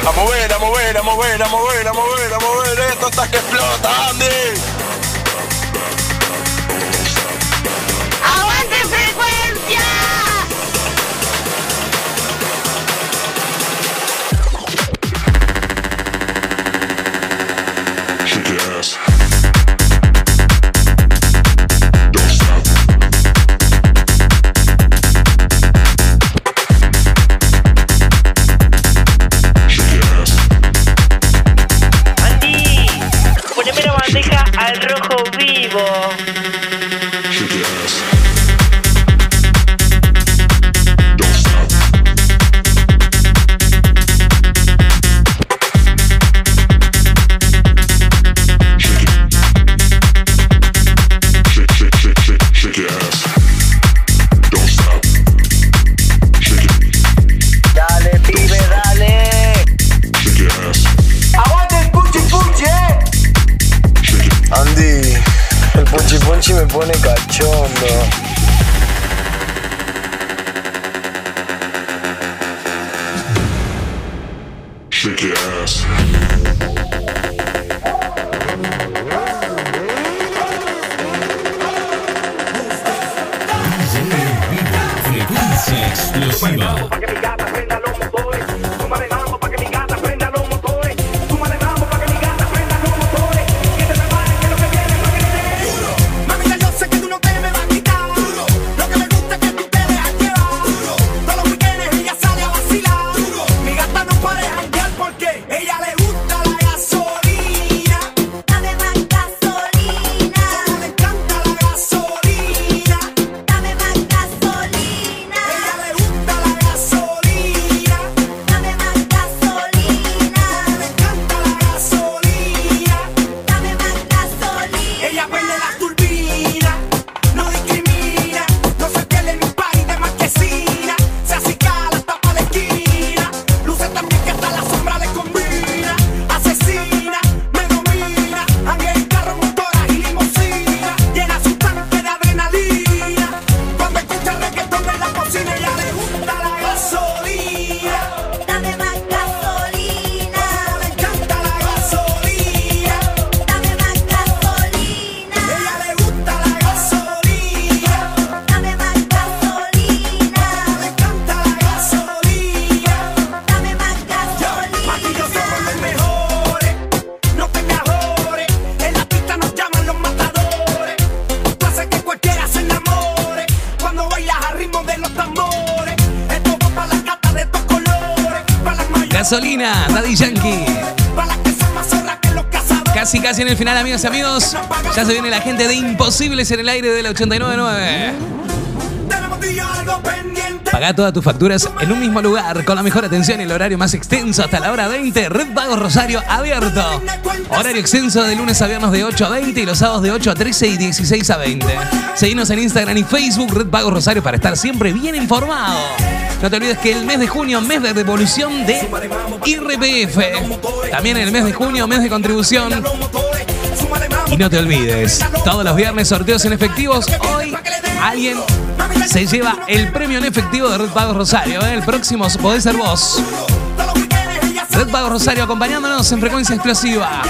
A 0.07 0.11
mover, 0.11 0.53
a 0.53 0.59
mover, 0.59 0.97
a 0.97 1.03
mover, 1.03 1.41
a 1.41 1.47
mover, 1.47 1.87
a 1.87 1.93
mover, 1.93 2.33
a 2.33 2.39
mover. 2.39 2.79
Esto 2.91 3.07
hasta 3.07 3.31
que 3.31 3.37
explota, 3.37 4.09
Andy. 4.09 4.74
Andy, 64.55 65.13
el 65.73 65.83
punchi 65.83 66.17
punchi 66.19 66.53
me 66.53 66.65
pone 66.65 66.93
cachondo. 67.01 68.07
Shake 74.89 75.21
your 75.21 75.37
ass. 75.61 75.85
Frecuencia 85.03 85.87
Explosiva. 85.87 87.34
En 183.75 183.81
amigos 183.81 184.03
y 184.03 184.07
amigos. 184.07 184.57
Ya 184.95 185.05
se 185.05 185.11
viene 185.11 185.29
la 185.29 185.41
gente 185.41 185.67
de 185.67 185.75
Imposibles 185.75 186.49
en 186.51 186.61
el 186.61 186.69
aire 186.69 186.89
de 186.91 187.03
la 187.03 187.09
899. 187.09 188.13
Tenemos 189.09 189.39
tú 189.39 189.47
y 189.47 189.55
yo 189.55 189.67
algo 189.67 190.01
pendiente. 190.01 190.71
Paga 190.71 190.95
todas 190.95 191.11
tus 191.11 191.23
facturas 191.23 191.69
en 191.81 191.91
un 191.91 191.99
mismo 191.99 192.21
lugar, 192.21 192.63
con 192.63 192.75
la 192.75 192.83
mejor 192.83 193.03
atención 193.03 193.39
y 193.41 193.43
el 193.43 193.51
horario 193.51 193.77
más 193.77 193.93
extenso 193.93 194.43
hasta 194.43 194.59
la 194.61 194.71
hora 194.71 194.87
20. 194.87 195.29
Red 195.29 195.53
Pagos 195.53 195.77
Rosario 195.79 196.21
abierto. 196.27 197.01
Horario 197.49 197.81
extenso 197.81 198.23
de 198.23 198.35
lunes 198.35 198.61
a 198.61 198.67
viernes 198.67 198.91
de 198.91 199.03
8 199.03 199.25
a 199.25 199.29
20 199.29 199.59
y 199.59 199.65
los 199.65 199.77
sábados 199.77 200.03
de 200.03 200.11
8 200.11 200.31
a 200.31 200.35
13 200.35 200.67
y 200.67 200.77
16 200.77 201.29
a 201.29 201.37
20. 201.37 201.67
Seguinos 202.15 202.49
en 202.49 202.59
Instagram 202.59 202.97
y 202.97 203.03
Facebook 203.03 203.53
Red 203.53 203.67
Pagos 203.67 203.93
Rosario 203.93 204.23
para 204.23 204.37
estar 204.37 204.55
siempre 204.55 204.93
bien 204.93 205.15
informado. 205.15 205.79
No 206.41 206.49
te 206.49 206.57
olvides 206.57 206.77
que 206.77 206.91
el 206.91 207.05
mes 207.05 207.19
de 207.19 207.27
junio, 207.27 207.59
mes 207.61 207.81
de 207.81 207.93
devolución 207.93 208.65
de 208.65 208.87
IRPF. 209.45 210.91
También 210.91 211.17
el 211.17 211.31
mes 211.31 211.43
de 211.43 211.53
junio, 211.53 211.87
mes 211.87 212.03
de 212.03 212.09
contribución. 212.09 212.71
Y 214.35 214.37
no 214.37 214.49
te 214.49 214.57
olvides, 214.57 215.23
todos 215.45 215.63
los 215.63 215.77
viernes 215.77 216.09
sorteos 216.09 216.43
en 216.43 216.51
efectivos. 216.51 217.05
Hoy 217.37 217.55
alguien 218.01 218.37
se 219.07 219.25
lleva 219.25 219.59
el 219.65 219.93
premio 219.93 220.17
en 220.17 220.25
efectivo 220.25 220.67
de 220.67 220.77
Red 220.77 220.89
Pagos 220.89 221.15
Rosario. 221.15 221.61
¿eh? 221.65 221.73
El 221.73 221.83
próximo 221.83 222.27
podés 222.41 222.63
ser 222.63 222.75
vos. 222.75 223.23
Red 224.71 224.89
Pagos 224.89 225.09
Rosario 225.09 225.45
acompañándonos 225.45 226.11
en 226.11 226.19
frecuencia 226.19 226.53
explosiva. 226.53 227.21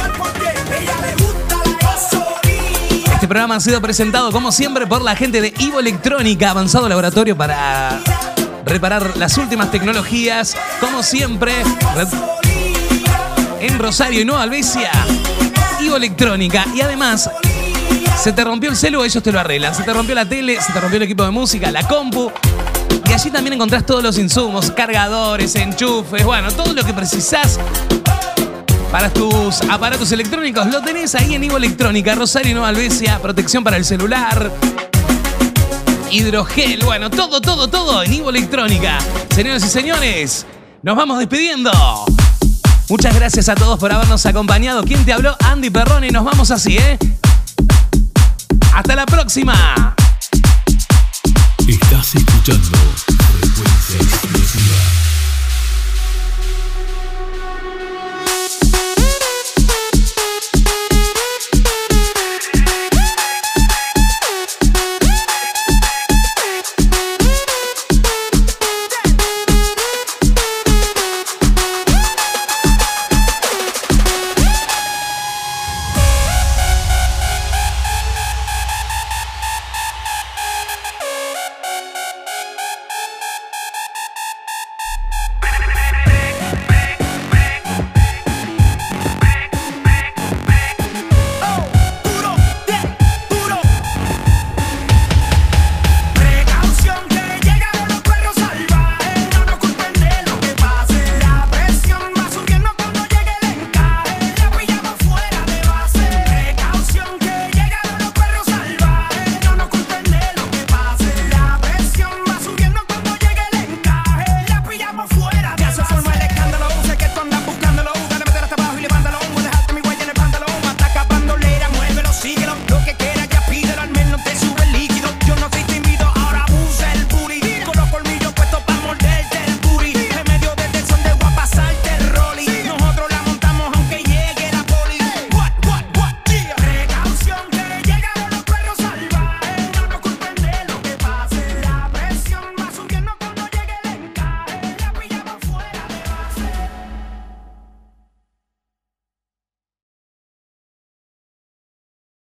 Este 3.13 3.27
programa 3.27 3.57
ha 3.57 3.59
sido 3.59 3.79
presentado 3.81 4.31
como 4.31 4.51
siempre 4.51 4.87
por 4.87 5.03
la 5.03 5.15
gente 5.15 5.41
de 5.41 5.53
Ivo 5.59 5.79
Electrónica, 5.79 6.49
avanzado 6.49 6.89
laboratorio 6.89 7.37
para 7.37 7.99
reparar 8.65 9.15
las 9.17 9.37
últimas 9.37 9.69
tecnologías. 9.69 10.57
Como 10.79 11.03
siempre, 11.03 11.53
en 13.59 13.77
Rosario 13.77 14.21
y 14.21 14.25
Nueva 14.25 14.41
Albesia, 14.41 14.89
Electrónica. 15.93 16.65
Y 16.73 16.81
además, 16.81 17.29
se 18.21 18.31
te 18.31 18.43
rompió 18.43 18.71
el 18.71 18.75
celu, 18.75 19.03
ellos 19.03 19.21
te 19.21 19.31
lo 19.31 19.39
arreglan. 19.39 19.75
Se 19.75 19.83
te 19.83 19.93
rompió 19.93 20.15
la 20.15 20.27
tele, 20.27 20.59
se 20.59 20.73
te 20.73 20.79
rompió 20.79 20.97
el 20.97 21.03
equipo 21.03 21.23
de 21.23 21.29
música, 21.31 21.71
la 21.71 21.87
compu. 21.87 22.31
Y 23.07 23.13
allí 23.13 23.29
también 23.29 23.53
encontrás 23.53 23.85
todos 23.85 24.01
los 24.01 24.17
insumos, 24.17 24.71
cargadores, 24.71 25.55
enchufes, 25.55 26.23
bueno, 26.25 26.51
todo 26.51 26.73
lo 26.73 26.83
que 26.83 26.93
precisás 26.93 27.59
para 28.91 29.11
tus 29.13 29.61
aparatos 29.69 30.11
electrónicos. 30.11 30.65
Lo 30.67 30.81
tenés 30.81 31.13
ahí 31.13 31.35
en 31.35 31.43
Ivo 31.43 31.57
Electrónica, 31.57 32.15
Rosario 32.15 32.53
Nueva 32.53 32.69
Albesia, 32.69 33.19
protección 33.21 33.63
para 33.63 33.77
el 33.77 33.85
celular. 33.85 34.51
hidrogel, 36.09 36.83
bueno, 36.83 37.11
todo, 37.11 37.41
todo, 37.41 37.67
todo 37.67 38.01
en 38.01 38.13
Ivo 38.13 38.31
Electrónica. 38.31 38.97
Señoras 39.35 39.63
y 39.63 39.69
señores, 39.69 40.45
nos 40.81 40.95
vamos 40.95 41.19
despidiendo. 41.19 41.71
Muchas 42.87 43.15
gracias 43.15 43.49
a 43.49 43.55
todos 43.55 43.79
por 43.79 43.91
habernos 43.91 44.25
acompañado. 44.25 44.83
¿Quién 44.83 45.03
te 45.05 45.13
habló? 45.13 45.35
Andy 45.43 45.69
Perroni. 45.69 46.09
Nos 46.09 46.23
vamos 46.23 46.51
así, 46.51 46.77
¿eh? 46.77 46.99
Hasta 48.73 48.95
la 48.95 49.05
próxima. 49.05 49.95
Estás 51.67 52.15
escuchando 52.15 52.77
Frecuencia 53.41 53.97
Explosiva. 53.97 54.94